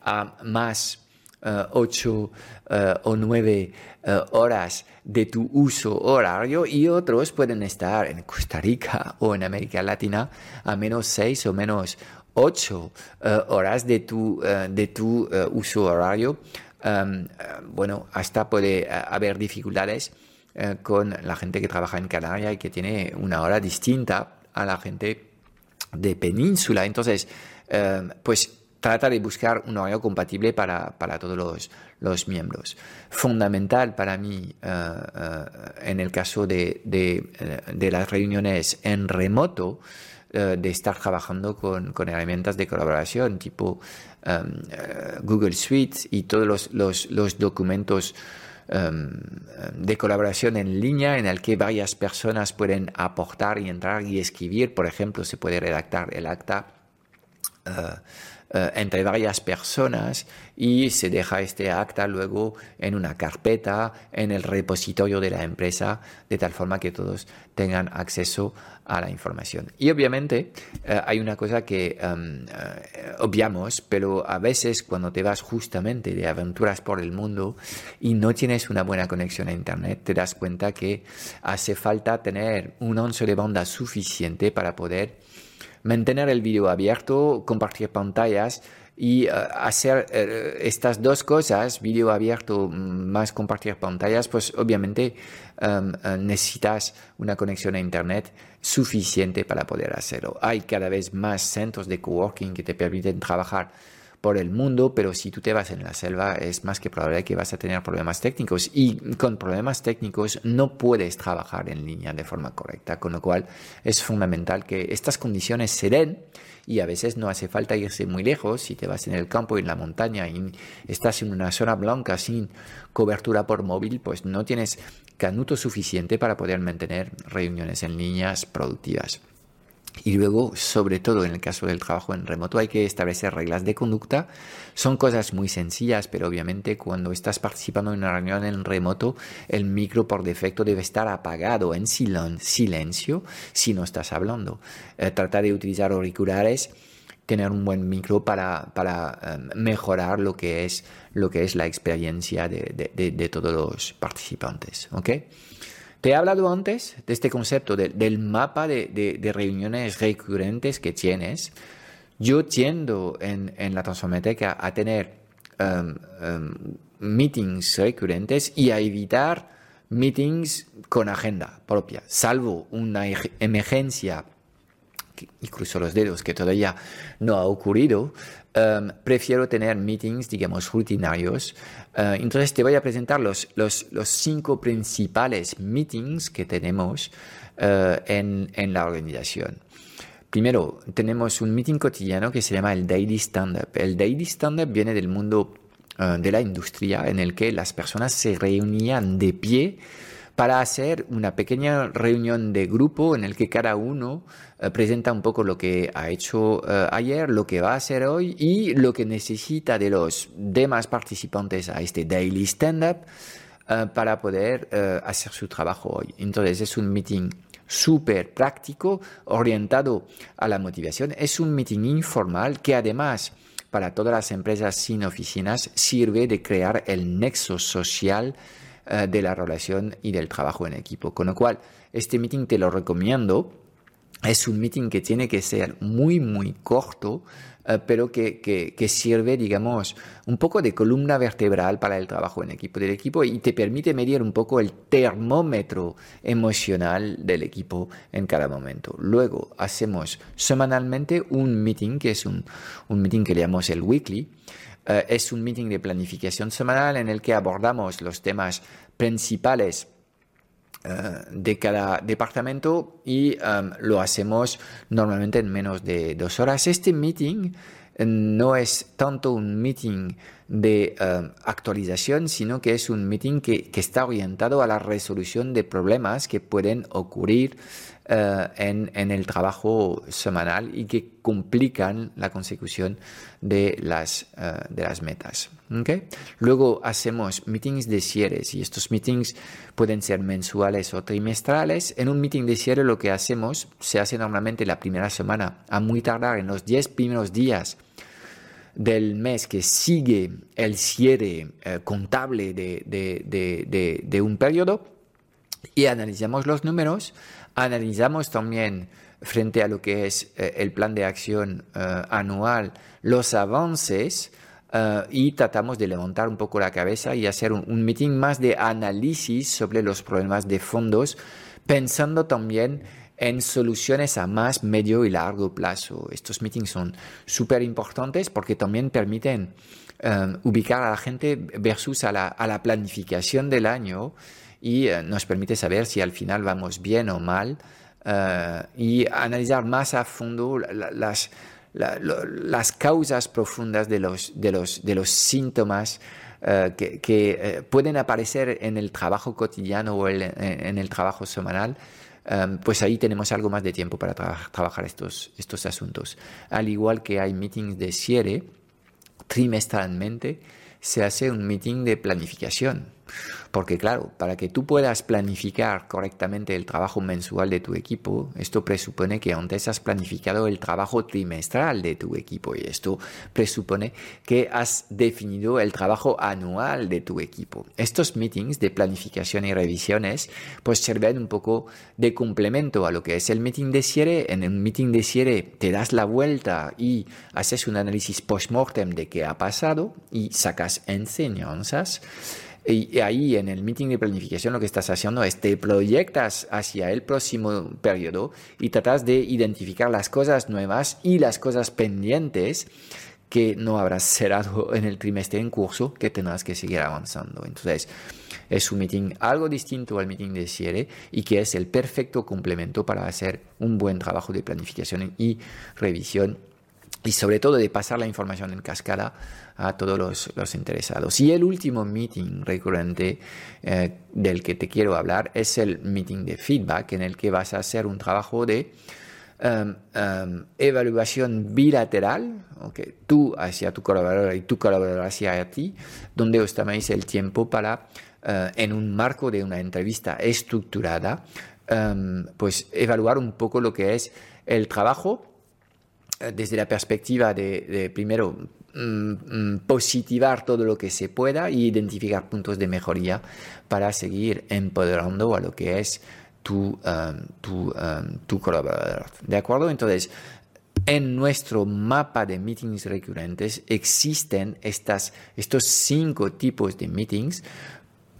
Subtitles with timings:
[0.00, 1.00] a más
[1.42, 2.30] uh, ocho
[2.70, 3.70] eh, o nueve
[4.02, 9.42] eh, horas de tu uso horario y otros pueden estar en Costa Rica o en
[9.42, 10.30] América Latina
[10.64, 11.98] a menos seis o menos
[12.32, 12.92] ocho
[13.48, 16.38] horas de tu, de tu uso horario.
[16.82, 17.28] Um,
[17.74, 20.12] bueno, hasta puede haber dificultades
[20.56, 24.64] eh, con la gente que trabaja en Canarias y que tiene una hora distinta a
[24.64, 25.30] la gente
[25.92, 26.84] de península.
[26.84, 27.26] Entonces,
[27.66, 32.76] eh, pues trata de buscar un horario compatible para, para todos los, los, miembros.
[33.10, 34.94] Fundamental para mí eh,
[35.82, 39.80] en el caso de, de, las reuniones en remoto,
[40.30, 43.80] de estar trabajando con, con, herramientas de colaboración tipo
[45.22, 48.14] Google Suite y todos los, los, los documentos
[48.66, 54.74] de colaboración en línea en el que varias personas pueden aportar y entrar y escribir.
[54.74, 56.66] Por ejemplo, se puede redactar el acta
[57.66, 57.70] eh,
[58.54, 64.44] eh, entre varias personas y se deja este acta luego en una carpeta en el
[64.44, 69.72] repositorio de la empresa de tal forma que todos tengan acceso a la información.
[69.76, 70.52] Y obviamente
[70.84, 72.46] eh, hay una cosa que em,
[73.18, 77.56] obviamos, pero a veces cuando te vas justamente de aventuras por el mundo
[77.98, 81.02] y no tienes una buena conexión a Internet, te das cuenta que
[81.42, 85.24] hace falta tener un ancho de banda suficiente para poder
[85.84, 88.62] mantener el vídeo abierto, compartir pantallas
[88.96, 95.14] y eh, hacer eh, estas dos cosas, vídeo abierto más compartir pantallas, pues obviamente
[95.60, 100.38] em, eh, necesitas una conexión a Internet suficiente para poder hacerlo.
[100.40, 103.70] Hay cada vez más centros de coworking que te permiten trabajar
[104.24, 107.22] por el mundo, pero si tú te vas en la selva es más que probable
[107.24, 112.14] que vas a tener problemas técnicos y con problemas técnicos no puedes trabajar en línea
[112.14, 113.44] de forma correcta, con lo cual
[113.84, 116.24] es fundamental que estas condiciones se den
[116.66, 118.62] y a veces no hace falta irse muy lejos.
[118.62, 120.52] Si te vas en el campo, en la montaña y
[120.88, 122.48] estás en una zona blanca sin
[122.94, 124.78] cobertura por móvil, pues no tienes
[125.18, 129.20] canuto suficiente para poder mantener reuniones en líneas productivas.
[130.02, 133.64] Y luego, sobre todo en el caso del trabajo en remoto, hay que establecer reglas
[133.64, 134.26] de conducta.
[134.74, 139.14] Son cosas muy sencillas, pero obviamente cuando estás participando en una reunión en remoto,
[139.48, 144.58] el micro por defecto debe estar apagado en silencio si no estás hablando.
[144.98, 146.70] Eh, trata de utilizar auriculares
[147.26, 151.66] tener un buen micro para, para eh, mejorar lo que, es, lo que es la
[151.66, 154.88] experiencia de, de, de todos los participantes.
[154.92, 155.24] ¿okay?
[156.04, 161.50] Te he hablado antes de este concepto del mapa de, reuniones recurrentes que tienes.
[162.18, 165.14] Yo tiendo en, la transformateca a tener
[165.58, 166.54] um, um,
[166.98, 169.48] meetings recurrentes y a evitar
[169.88, 173.06] meetings con agenda propia, salvo una
[173.40, 174.26] emergencia
[175.40, 176.74] y cruzo los dedos que todavía
[177.20, 178.12] no ha ocurrido,
[178.54, 181.54] um, prefiero tener meetings, digamos, rutinarios.
[181.96, 187.10] Uh, entonces te voy a presentar los, los, los cinco principales meetings que tenemos
[187.58, 189.58] uh, en, en, la organización.
[190.30, 193.68] Primero, tenemos un meeting cotidiano que se llama el Daily Stand-Up.
[193.74, 195.54] El Daily Stand-Up viene del mundo
[195.98, 199.78] uh, de la industria en el que las personas se reunían de pie
[200.36, 204.24] para hacer una pequeña reunión de grupo en el que cada uno
[204.58, 208.04] eh, presenta un poco lo que ha hecho eh, ayer, lo que va a hacer
[208.04, 212.98] hoy y lo que necesita de los demás participantes a este daily stand-up
[213.68, 214.68] eh, para poder
[215.04, 216.14] hacer su trabajo hoy.
[216.18, 217.30] Entonces es un meeting
[217.66, 221.14] súper práctico, orientado a la motivación.
[221.16, 223.32] Es un meeting informal que además
[223.70, 228.36] para todas las empresas sin oficinas sirve de crear el nexo social
[228.86, 231.14] eh, de la relación y del trabajo en equipo.
[231.14, 231.58] Con lo cual,
[231.92, 233.50] este meeting te lo recomiendo.
[234.22, 237.22] Es un meeting que tiene que ser muy, muy corto,
[237.66, 242.50] eh, pero que, que, sirve, digamos, un poco de columna vertebral para el trabajo en
[242.50, 248.26] equipo del equipo y te permite medir un poco el termómetro emocional del equipo en
[248.26, 248.94] cada momento.
[248.98, 252.44] Luego hacemos semanalmente un meeting, que es un,
[252.88, 254.28] un meeting que le llamamos el weekly,
[254.86, 258.62] eh, es un meeting de planificación semanal en el que abordamos los temas
[258.96, 259.88] principales
[260.86, 264.58] eh, de cada departamento y em, lo hacemos
[264.90, 266.66] normalmente en menos de dos horas.
[266.66, 267.52] Este meeting
[267.94, 270.10] eh, no es tanto un meeting
[270.46, 275.54] de em, actualización, sino que es un meeting que, que, está orientado a la resolución
[275.54, 277.56] de problemas que pueden ocurrir
[278.06, 282.98] eh, en, en, el trabajo semanal y que complican la consecución
[283.40, 285.48] de las, eh, de las metas.
[285.80, 286.08] ¿okay?
[286.38, 289.34] Luego hacemos meetings de cierres y estos meetings
[289.74, 291.94] pueden ser mensuales o trimestrales.
[291.96, 295.80] En un meeting de cierre lo que hacemos se hace normalmente la primera semana, a
[295.80, 297.78] muy tardar en los 10 primeros días
[298.74, 304.84] del mes que sigue el cierre eh, contable de, de, de, de, un periodo
[305.74, 307.14] y analizamos los números
[307.54, 308.88] Analizamos también
[309.24, 314.32] frente a lo que es eh, el plan de acción eh, anual los avances
[314.72, 318.56] eh, y tratamos de levantar un poco la cabeza y hacer un, meeting más de
[318.56, 321.16] análisis sobre los problemas de fondos,
[321.66, 322.82] pensando también
[323.16, 326.08] en soluciones a más medio y largo plazo.
[326.10, 329.54] Estos meetings son súper importantes porque también permiten
[330.42, 334.12] ubicar a la gente versus a la, a la planificación del año
[334.64, 337.58] y eh, nos permite saber si al final vamos bien o mal
[338.02, 341.30] eh, y analizar más a fondo las,
[341.74, 346.00] las causas profundas de los, de los, de los síntomas
[346.40, 351.76] eh, que, pueden aparecer en el trabajo cotidiano o en el trabajo semanal.
[352.64, 356.16] pues ahí tenemos algo más de tiempo para trabajar estos, estos asuntos.
[356.48, 358.44] Al igual que hay meetings de cierre
[359.26, 360.40] trimestralmente,
[360.80, 362.94] se hace un meeting de planificación
[363.50, 368.64] porque claro, para que tú puedas planificar correctamente el trabajo mensual de tu equipo, esto
[368.64, 372.98] presupone que antes has planificado el trabajo trimestral de tu equipo y esto
[373.32, 373.92] presupone
[374.24, 377.66] que has definido el trabajo anual de tu equipo.
[377.76, 380.30] Estos meetings de planificación y revisiones
[380.62, 384.32] pues sirven un poco de complemento a lo que es el meeting de cierre.
[384.32, 389.08] En un meeting de cierre te das la vuelta y haces un análisis post-mortem de
[389.08, 392.02] qué ha pasado y sacas enseñanzas.
[392.66, 396.90] Y ahí en el meeting de planificación lo que estás haciendo es te proyectas hacia
[396.90, 402.66] el próximo periodo y tratas de identificar las cosas nuevas y las cosas pendientes
[403.28, 407.44] que no habrás cerrado en el trimestre en curso, que tendrás que seguir avanzando.
[407.44, 407.88] Entonces,
[408.48, 412.86] es un meeting algo distinto al meeting de cierre y que es el perfecto complemento
[412.86, 415.38] para hacer un buen trabajo de planificación y
[415.76, 416.38] revisión
[417.04, 419.12] y sobre todo de pasar la información en cascada
[419.56, 421.20] a todos los, interesados.
[421.20, 423.18] Y el último meeting recurrente
[423.62, 427.52] eh, del que te quiero hablar es el meeting de feedback en el que vas
[427.54, 428.72] a hacer un trabajo de
[429.38, 435.74] em, em, evaluación bilateral, okay, tú hacia tu colaborador y tu colaborador hacia ti,
[436.14, 437.88] donde os tomáis el tiempo para,
[438.22, 441.24] eh, en un marco de una entrevista estructurada,
[441.66, 444.12] em, pues evaluar un poco lo que es
[444.46, 445.33] el trabajo
[446.32, 448.36] desde la perspectiva de, primero
[448.74, 453.20] mm, mm, positivar todo lo que se pueda e identificar puntos de mejoría
[453.68, 456.00] para seguir empoderando a lo que es
[456.42, 459.06] tu, um, tu, um, tu colaborador.
[459.26, 459.70] ¿De acuerdo?
[459.70, 460.10] Entonces,
[460.86, 467.42] en nuestro mapa de meetings recurrentes existen estas, estos cinco tipos de meetings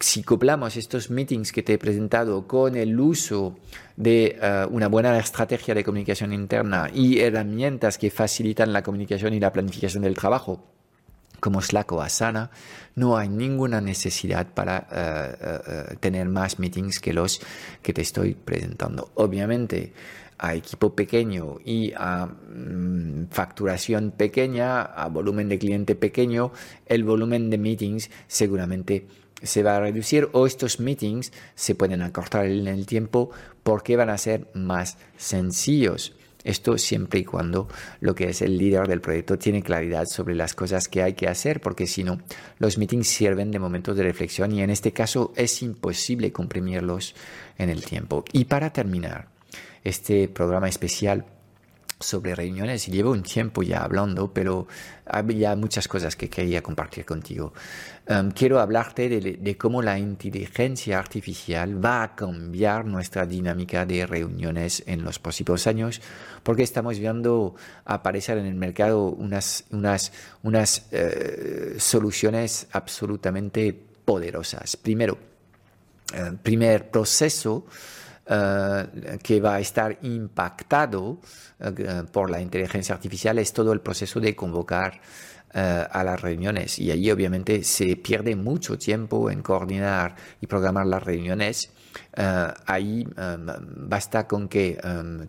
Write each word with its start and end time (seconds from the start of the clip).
si 0.01 0.23
coplamos 0.23 0.77
estos 0.77 1.11
meetings 1.11 1.53
que 1.53 1.63
te 1.63 1.75
he 1.75 1.79
presentado 1.79 2.47
con 2.47 2.77
el 2.77 2.99
uso 2.99 3.57
de 3.97 4.39
eh, 4.41 4.67
una 4.71 4.89
buena 4.89 5.19
estrategia 5.19 5.75
de 5.75 5.85
comunicación 5.85 6.33
interna 6.33 6.91
y 6.93 7.21
herramientas 7.21 7.99
que 7.99 8.11
facilitan 8.11 8.73
la 8.73 8.83
comunicación 8.83 9.35
y 9.35 9.41
la 9.41 9.53
planificación 9.53 10.03
del 10.03 10.15
trabajo, 10.15 10.65
como 11.41 11.61
Slack 11.61 11.93
o 11.93 12.01
Asana, 12.01 12.51
no 12.97 13.17
hay 13.17 13.29
ninguna 13.29 13.81
necesidad 13.81 14.47
para 14.53 14.89
eh, 14.91 15.61
eh, 15.67 15.97
tener 16.01 16.29
más 16.29 16.59
meetings 16.59 17.01
que 17.01 17.13
los 17.13 17.41
que 17.83 17.93
te 17.93 18.03
estoy 18.03 18.35
presentando. 18.35 19.11
Obviamente, 19.15 19.93
a 20.39 20.55
equipo 20.55 20.95
pequeño 20.95 21.59
y 21.65 21.93
a 21.97 22.27
mm, 22.27 23.29
facturación 23.31 24.11
pequeña, 24.11 24.83
a 24.83 25.09
volumen 25.09 25.49
de 25.49 25.59
cliente 25.59 25.95
pequeño, 25.95 26.53
el 26.87 27.05
volumen 27.05 27.51
de 27.51 27.59
meetings 27.59 28.11
seguramente 28.27 29.07
se 29.43 29.63
va 29.63 29.77
a 29.77 29.81
reducir 29.81 30.29
o 30.33 30.47
estos 30.47 30.81
meetings 30.81 31.33
se 31.55 31.75
pueden 31.75 32.03
acortar 32.03 32.47
en 32.47 32.67
el 32.67 32.87
tiempo 32.87 33.31
porque 33.63 33.97
van 33.97 34.11
a 34.11 34.19
ser 34.19 34.49
más 34.55 34.97
sencillos. 35.17 36.15
Esto 36.45 36.77
siempre 36.77 37.21
y 37.21 37.25
cuando 37.25 37.69
lo 38.01 38.15
que 38.15 38.29
es 38.29 38.43
el 38.43 38.59
líder 38.59 38.87
del 38.87 39.01
proyecto 39.01 39.39
tiene 39.39 39.63
claridad 39.63 40.05
sobre 40.05 40.35
las 40.35 40.55
cosas 40.55 40.89
que 40.89 41.03
hay 41.03 41.15
que 41.15 41.27
hacer, 41.27 41.63
porque 41.63 41.87
si 41.87 42.05
no, 42.05 42.21
los 42.59 42.77
meetings 42.77 43.09
sirven 43.09 43.51
de 43.51 43.59
momentos 43.59 43.97
de 43.97 44.03
reflexión 44.03 44.53
y 44.53 44.61
en 44.61 44.69
este 44.69 44.93
caso 44.93 45.33
es 45.37 45.63
imposible 45.63 46.33
comprimirlos 46.33 47.15
en 47.57 47.71
el 47.71 47.83
tiempo. 47.83 48.25
Y 48.33 48.45
para 48.45 48.75
terminar 48.75 49.29
este 49.85 50.29
programa 50.29 50.69
especial, 50.69 51.25
sobre 52.01 52.35
reuniones 52.35 52.89
y 52.89 52.93
llevo 52.93 53.13
un 53.13 53.23
tiempo 53.23 53.63
ya 53.63 53.83
hablando, 53.83 54.33
pero 54.33 54.67
había 55.07 55.55
muchas 55.57 55.89
cosas 55.89 56.17
que 56.17 56.29
quería 56.29 56.63
compartir 56.63 57.05
contigo. 57.05 57.53
Um, 58.09 58.31
quiero 58.31 58.61
hablarte 58.61 59.09
de, 59.09 59.57
cómo 59.57 59.81
la 59.81 59.99
inteligencia 59.99 60.99
artificial 60.99 61.83
va 61.83 62.03
a 62.03 62.15
cambiar 62.15 62.85
nuestra 62.85 63.25
dinámica 63.25 63.87
de 63.87 64.07
reuniones 64.07 64.83
en 64.87 65.05
los 65.05 65.19
próximos 65.19 65.67
años, 65.67 66.01
porque 66.43 66.63
estamos 66.63 66.99
viendo 66.99 67.55
aparecer 67.85 68.39
en 68.39 68.47
el 68.47 68.55
mercado 68.55 69.07
unas, 69.09 69.65
unas, 69.71 70.13
unas 70.43 70.87
eh, 70.93 71.77
soluciones 71.79 72.67
absolutamente 72.73 73.79
poderosas. 74.05 74.77
Primero, 74.77 75.17
eh, 76.13 76.33
primer 76.43 76.91
proceso 76.91 77.67
que 78.27 79.41
va 79.41 79.57
a 79.57 79.61
estar 79.61 79.99
impactado 80.03 81.21
eh, 81.61 82.03
por 82.11 82.31
la 82.31 82.41
inteligencia 82.41 82.95
artificial 82.95 83.39
es 83.39 83.53
todo 83.53 83.73
el 83.73 83.81
proceso 83.81 84.21
de 84.21 84.35
convocar 84.35 85.01
a 85.55 86.03
las 86.03 86.21
reuniones 86.21 86.81
y 86.81 86.91
ahí 86.91 87.11
obviamente 87.13 87.63
se 87.63 87.95
pierde 87.97 88.35
mucho 88.35 88.77
tiempo 88.77 89.31
en 89.31 89.41
coordinar 89.41 90.17
y 90.41 90.47
programar 90.49 90.87
las 90.87 91.03
reuniones. 91.03 91.71
ahí 92.67 93.07
basta 93.77 94.27
con 94.27 94.49
que 94.49 94.79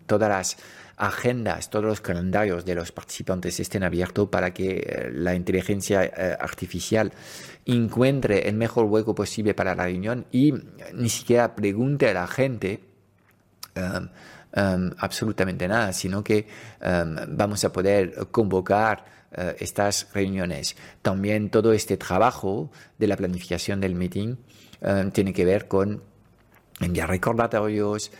todas 0.06 0.28
las 0.28 0.56
agendas, 0.96 1.70
todos 1.70 1.84
los 1.84 2.00
calendarios 2.00 2.64
de 2.64 2.74
los 2.74 2.90
participantes 2.90 3.60
estén 3.60 3.84
abiertos 3.84 4.28
para 4.28 4.52
que 4.52 5.10
la 5.12 5.34
inteligencia 5.34 6.10
artificial 6.40 7.12
encuentre 7.64 8.48
el 8.48 8.56
mejor 8.56 8.86
hueco 8.86 9.14
posible 9.14 9.54
para 9.54 9.76
la 9.76 9.84
reunión 9.84 10.26
y 10.32 10.54
ni 10.94 11.08
siquiera 11.08 11.54
pregunte 11.54 12.08
a 12.08 12.14
la 12.14 12.26
gente 12.26 12.80
absolutamente 14.98 15.68
nada, 15.68 15.92
sino 15.92 16.24
que 16.24 16.48
vamos 17.28 17.64
a 17.64 17.72
poder 17.72 18.26
convocar 18.32 19.15
uh, 19.36 19.54
estas 19.58 20.08
reuniones. 20.12 20.76
También 21.02 21.50
todo 21.50 21.72
este 21.72 21.96
trabajo 21.96 22.70
de 22.98 23.06
la 23.06 23.16
planificación 23.16 23.80
del 23.80 23.94
meeting 23.94 24.36
tiene 25.12 25.32
que 25.32 25.46
ver 25.46 25.68
con 25.68 26.02
enviar 26.80 27.08
recordatorios, 27.08 28.12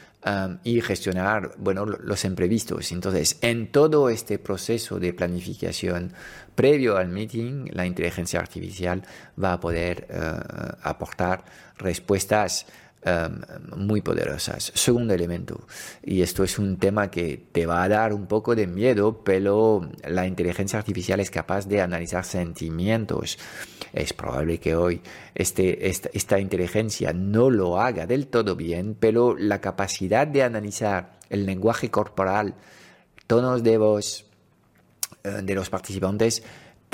y 0.64 0.80
gestionar 0.80 1.52
bueno, 1.56 1.86
los 1.86 2.24
imprevistos. 2.24 2.90
Entonces, 2.90 3.38
en 3.42 3.70
todo 3.70 4.08
este 4.08 4.38
proceso 4.38 4.98
de 4.98 5.12
planificación 5.12 6.12
previo 6.54 6.96
al 6.96 7.08
meeting, 7.08 7.68
la 7.72 7.86
inteligencia 7.86 8.40
artificial 8.40 9.02
va 9.42 9.52
a 9.52 9.60
poder 9.60 10.06
eh, 10.10 10.32
aportar 10.82 11.44
respuestas 11.78 12.66
Em, 13.08 13.40
muy 13.76 14.00
poderosas. 14.00 14.72
Segundo 14.74 15.14
elemento, 15.14 15.68
y 16.02 16.22
esto 16.22 16.42
es 16.42 16.58
un 16.58 16.76
tema 16.76 17.08
que 17.08 17.40
te 17.52 17.64
va 17.64 17.84
a 17.84 17.88
dar 17.88 18.12
un 18.12 18.26
poco 18.26 18.56
de 18.56 18.66
miedo, 18.66 19.22
pero 19.22 19.88
la 20.08 20.26
inteligencia 20.26 20.80
artificial 20.80 21.20
es 21.20 21.30
capaz 21.30 21.68
de 21.68 21.80
analizar 21.80 22.24
sentimientos. 22.24 23.38
Es 23.92 24.12
probable 24.12 24.58
que 24.58 24.74
hoy 24.74 25.02
este, 25.36 25.88
esta, 25.88 26.40
inteligencia 26.40 27.12
no 27.12 27.48
lo 27.48 27.80
haga 27.80 28.08
del 28.08 28.26
todo 28.26 28.56
bien, 28.56 28.96
pero 28.98 29.36
la 29.36 29.60
capacidad 29.60 30.26
de 30.26 30.42
analizar 30.42 31.12
el 31.30 31.46
lenguaje 31.46 31.92
corporal, 31.92 32.56
tonos 33.28 33.62
de 33.62 33.78
voz 33.78 34.26
eh, 35.22 35.42
de 35.44 35.54
los 35.54 35.70
participantes, 35.70 36.42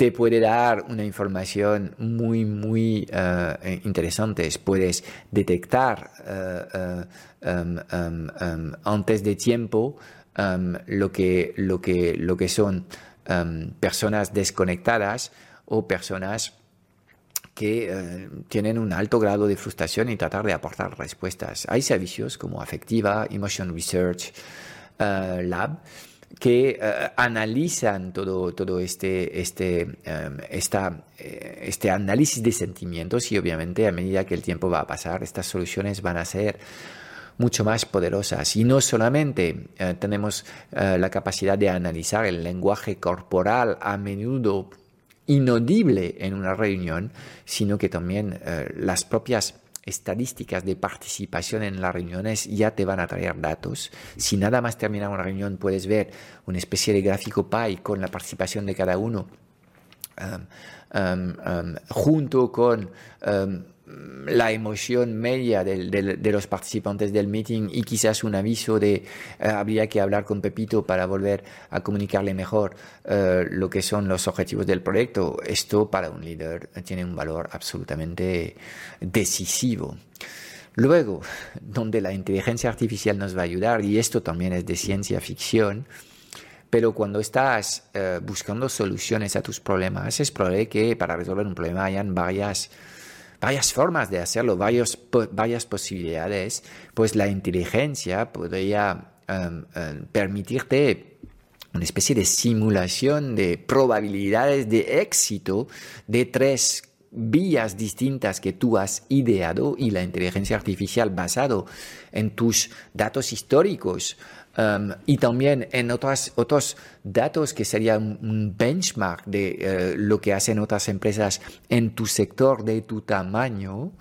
te 0.03 0.11
puede 0.11 0.41
dar 0.41 0.83
una 0.89 1.05
información 1.05 1.95
muy, 1.97 2.43
muy 2.43 3.07
uh, 3.13 3.87
interesante. 3.87 4.49
Puedes 4.61 5.01
detectar 5.31 6.11
uh, 6.27 7.49
um, 7.49 8.71
antes 8.83 9.23
de 9.23 9.37
tiempo 9.37 9.95
lo, 10.87 11.09
que, 11.13 11.53
lo, 11.55 11.79
que, 11.79 12.15
lo 12.17 12.35
que 12.35 12.49
son 12.49 12.85
personas 13.79 14.33
desconectadas 14.33 15.31
o 15.67 15.87
personas 15.87 16.51
que 17.53 17.89
uh, 17.89 18.43
tienen 18.49 18.77
un 18.77 18.91
alto 18.91 19.19
grado 19.19 19.47
de 19.47 19.55
frustración 19.55 20.09
y 20.09 20.17
tratar 20.17 20.45
de 20.45 20.51
aportar 20.51 20.99
respuestas. 20.99 21.65
Hay 21.69 21.81
servicios 21.81 22.37
como 22.37 22.61
Afectiva, 22.61 23.25
Emotion 23.29 23.73
Research 23.73 24.33
Lab, 24.99 25.79
que 26.39 26.79
eh, 26.81 27.11
analizan 27.15 28.11
todo, 28.11 28.53
todo 28.53 28.79
este, 28.79 29.39
este, 29.39 29.81
em, 30.03 30.37
esta, 30.49 31.05
eh, 31.17 31.63
este 31.63 31.91
análisis 31.91 32.41
de 32.41 32.51
sentimientos 32.51 33.31
y 33.31 33.37
obviamente 33.37 33.87
a 33.87 33.91
medida 33.91 34.25
que 34.25 34.33
el 34.33 34.41
tiempo 34.41 34.69
va 34.69 34.81
a 34.81 34.87
pasar, 34.87 35.23
estas 35.23 35.45
soluciones 35.45 36.01
van 36.01 36.17
a 36.17 36.25
ser 36.25 36.59
mucho 37.37 37.63
más 37.63 37.85
poderosas. 37.85 38.55
Y 38.55 38.63
no 38.63 38.81
solamente 38.81 39.67
eh, 39.77 39.95
tenemos 39.99 40.45
la 40.71 41.09
capacidad 41.09 41.57
de 41.57 41.69
analizar 41.69 42.25
el 42.25 42.43
lenguaje 42.43 42.97
corporal 42.97 43.77
a 43.81 43.97
menudo 43.97 44.69
inaudible 45.25 46.15
en 46.19 46.33
una 46.33 46.53
reunión, 46.53 47.11
sino 47.45 47.77
que 47.77 47.89
también 47.89 48.39
las 48.75 49.05
propias 49.05 49.55
estadísticas 49.85 50.63
de 50.63 50.75
participación 50.75 51.63
en 51.63 51.81
las 51.81 51.93
reuniones 51.93 52.45
ya 52.45 52.71
te 52.71 52.85
van 52.85 52.99
a 52.99 53.07
traer 53.07 53.39
datos. 53.39 53.91
Si 54.17 54.37
nada 54.37 54.61
más 54.61 54.77
terminar 54.77 55.09
una 55.09 55.23
reunión 55.23 55.57
puedes 55.57 55.87
ver 55.87 56.11
una 56.45 56.57
especie 56.57 56.93
de 56.93 57.01
gráfico 57.01 57.49
PI 57.49 57.77
con 57.77 57.99
la 58.01 58.07
participación 58.07 58.65
de 58.65 58.75
cada 58.75 58.97
uno. 58.97 59.27
Um, 60.15 60.45
um, 60.99 61.33
um, 61.45 61.75
junto 61.89 62.51
con 62.51 62.91
la 64.25 64.51
emoción 64.51 65.15
media 65.15 65.63
de 65.63 66.31
los 66.31 66.47
participantes 66.47 67.11
del 67.11 67.27
meeting 67.27 67.69
y 67.71 67.83
quizás 67.83 68.23
un 68.23 68.35
aviso 68.35 68.79
de 68.79 68.95
eh, 68.95 69.03
habría 69.39 69.87
que 69.87 70.01
hablar 70.01 70.25
con 70.25 70.41
Pepito 70.41 70.85
para 70.85 71.05
volver 71.05 71.43
a 71.69 71.81
comunicarle 71.81 72.33
mejor 72.33 72.75
eh, 73.05 73.45
lo 73.49 73.69
que 73.69 73.81
son 73.81 74.07
los 74.07 74.27
objetivos 74.27 74.65
del 74.65 74.81
proyecto, 74.81 75.37
esto 75.45 75.89
para 75.89 76.09
un 76.09 76.23
líder 76.23 76.67
tiene 76.83 77.03
un 77.03 77.15
valor 77.15 77.49
absolutamente 77.51 78.55
decisivo. 78.99 79.97
Luego, 80.75 81.21
donde 81.61 82.01
la 82.01 82.13
inteligencia 82.13 82.69
artificial 82.69 83.17
nos 83.17 83.37
va 83.37 83.41
a 83.41 83.43
ayudar, 83.43 83.85
y 83.85 83.99
esto 83.99 84.23
también 84.23 84.53
es 84.53 84.65
de 84.65 84.75
ciencia 84.75 85.21
ficción, 85.21 85.85
pero 86.69 86.93
cuando 86.93 87.19
estás 87.19 87.83
eh, 87.93 88.19
buscando 88.23 88.67
soluciones 88.67 89.35
a 89.35 89.43
tus 89.43 89.59
problemas, 89.59 90.19
es 90.19 90.31
probable 90.31 90.67
que 90.67 90.95
para 90.95 91.15
resolver 91.15 91.45
un 91.45 91.53
problema 91.53 91.85
hayan 91.85 92.15
varias 92.15 92.71
varias 93.43 93.73
formas 93.73 94.09
de 94.09 94.19
hacerlo, 94.19 94.55
varias 94.55 95.65
posibilidades, 95.65 96.63
pues 96.93 97.13
la 97.13 97.27
inteligencia 97.27 98.31
podría 98.31 99.19
em, 99.27 99.65
em, 99.75 100.05
permitirte 100.05 101.17
una 101.73 101.83
especie 101.83 102.15
de 102.15 102.23
simulación 102.23 103.35
de 103.35 103.57
probabilidades 103.57 104.69
de 104.69 105.01
éxito 105.01 105.67
de 106.07 106.23
tres 106.25 106.83
vías 107.11 107.75
distintas 107.75 108.39
que 108.39 108.53
tú 108.53 108.77
has 108.77 109.03
ideado 109.09 109.75
y 109.77 109.91
la 109.91 110.03
inteligencia 110.03 110.55
artificial 110.55 111.09
basado 111.09 111.65
en 112.13 112.31
tus 112.31 112.69
datos 112.93 113.33
históricos 113.33 114.17
Um, 114.55 114.91
y 115.07 115.17
también 115.17 115.67
en 115.71 115.89
otras, 115.89 116.31
otros 116.35 116.77
datos 117.03 117.55
que 117.55 117.65
serían 117.65 118.19
un 118.21 118.55
benchmark 118.55 119.25
de 119.25 119.57
eh, 119.59 119.95
lo 119.97 120.21
que 120.21 120.31
hacen 120.31 120.59
otras 120.59 120.89
empresas 120.89 121.41
en 121.69 121.95
tu 121.95 122.05
sector 122.05 122.63
de 122.63 122.81
tu 122.81 123.01
tamaño 123.01 123.93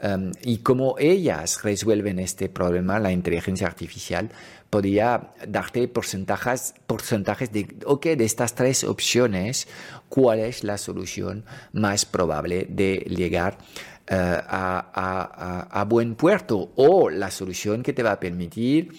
um, 0.00 0.30
y 0.44 0.58
cómo 0.58 0.94
ellas 0.96 1.60
resuelven 1.64 2.20
este 2.20 2.48
problema, 2.48 3.00
la 3.00 3.10
inteligencia 3.10 3.66
artificial 3.66 4.30
podría 4.70 5.32
darte 5.48 5.88
porcentajes, 5.88 6.74
porcentajes 6.86 7.50
de, 7.50 7.74
ok, 7.84 8.06
de 8.06 8.24
estas 8.24 8.54
tres 8.54 8.84
opciones, 8.84 9.66
cuál 10.08 10.38
es 10.38 10.62
la 10.62 10.78
solución 10.78 11.44
más 11.72 12.04
probable 12.04 12.68
de 12.70 12.98
llegar 13.08 13.58
a, 14.08 14.86
a, 14.94 15.80
a 15.80 15.84
buen 15.84 16.14
puerto 16.14 16.70
o 16.76 17.10
la 17.10 17.32
solución 17.32 17.82
que 17.82 17.92
te 17.92 18.04
va 18.04 18.12
a 18.12 18.20
permitir 18.20 18.92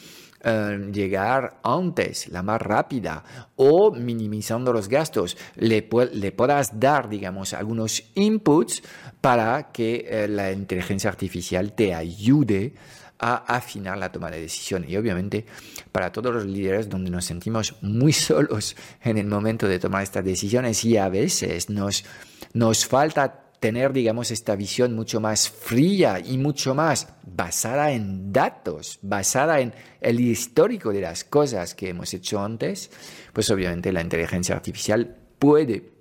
eh, 0.50 0.90
llegar 0.94 1.60
antes, 1.62 2.30
la 2.30 2.42
más 2.42 2.62
rápida, 2.62 3.22
o 3.58 3.92
minimizando 3.92 4.72
los 4.72 4.88
gastos, 4.88 5.36
le, 5.56 5.90
le 6.14 6.32
puedas 6.32 6.80
dar, 6.80 7.10
digamos, 7.10 7.54
algunos 7.54 8.04
inputs 8.16 8.82
para 9.20 9.74
que 9.74 10.06
eh, 10.08 10.28
la 10.30 10.54
inteligencia 10.54 11.10
artificial 11.10 11.74
te 11.74 11.94
ayude 11.94 12.74
a 13.20 13.36
afinar 13.56 13.98
la 13.98 14.10
toma 14.10 14.32
de 14.32 14.40
decisión. 14.40 14.86
Y 14.88 14.96
obviamente 14.96 15.46
para 15.92 16.14
todos 16.14 16.34
los 16.34 16.46
líderes 16.46 16.88
donde 16.88 17.10
nos 17.10 17.26
sentimos 17.26 17.76
muy 17.82 18.14
solos 18.14 18.78
en 19.04 19.18
el 19.18 19.28
momento 19.28 19.68
de 19.68 19.80
tomar 19.80 20.04
estas 20.04 20.24
decisiones 20.24 20.86
y 20.86 20.96
a 20.96 21.10
veces 21.10 21.70
nos, 21.70 22.06
nos 22.54 22.86
falta 22.86 23.47
tener, 23.60 23.94
digamos, 23.94 24.32
esta 24.32 24.56
visión 24.56 24.94
mucho 24.94 25.20
más 25.20 25.50
fría 25.50 26.20
y 26.20 26.38
mucho 26.38 26.76
más 26.76 27.08
basada 27.26 27.92
en 27.92 28.32
datos, 28.32 29.00
basada 29.02 29.60
en 29.60 29.74
el 30.02 30.20
histórico 30.20 30.94
de 30.94 31.02
las 31.02 31.24
cosas 31.24 31.74
que 31.74 31.90
hemos 31.90 32.14
hecho 32.14 32.40
antes, 32.40 32.92
pues 33.34 33.50
obviamente 33.50 33.92
la 33.92 34.02
inteligencia 34.02 34.56
artificial 34.56 35.16
puede 35.40 35.92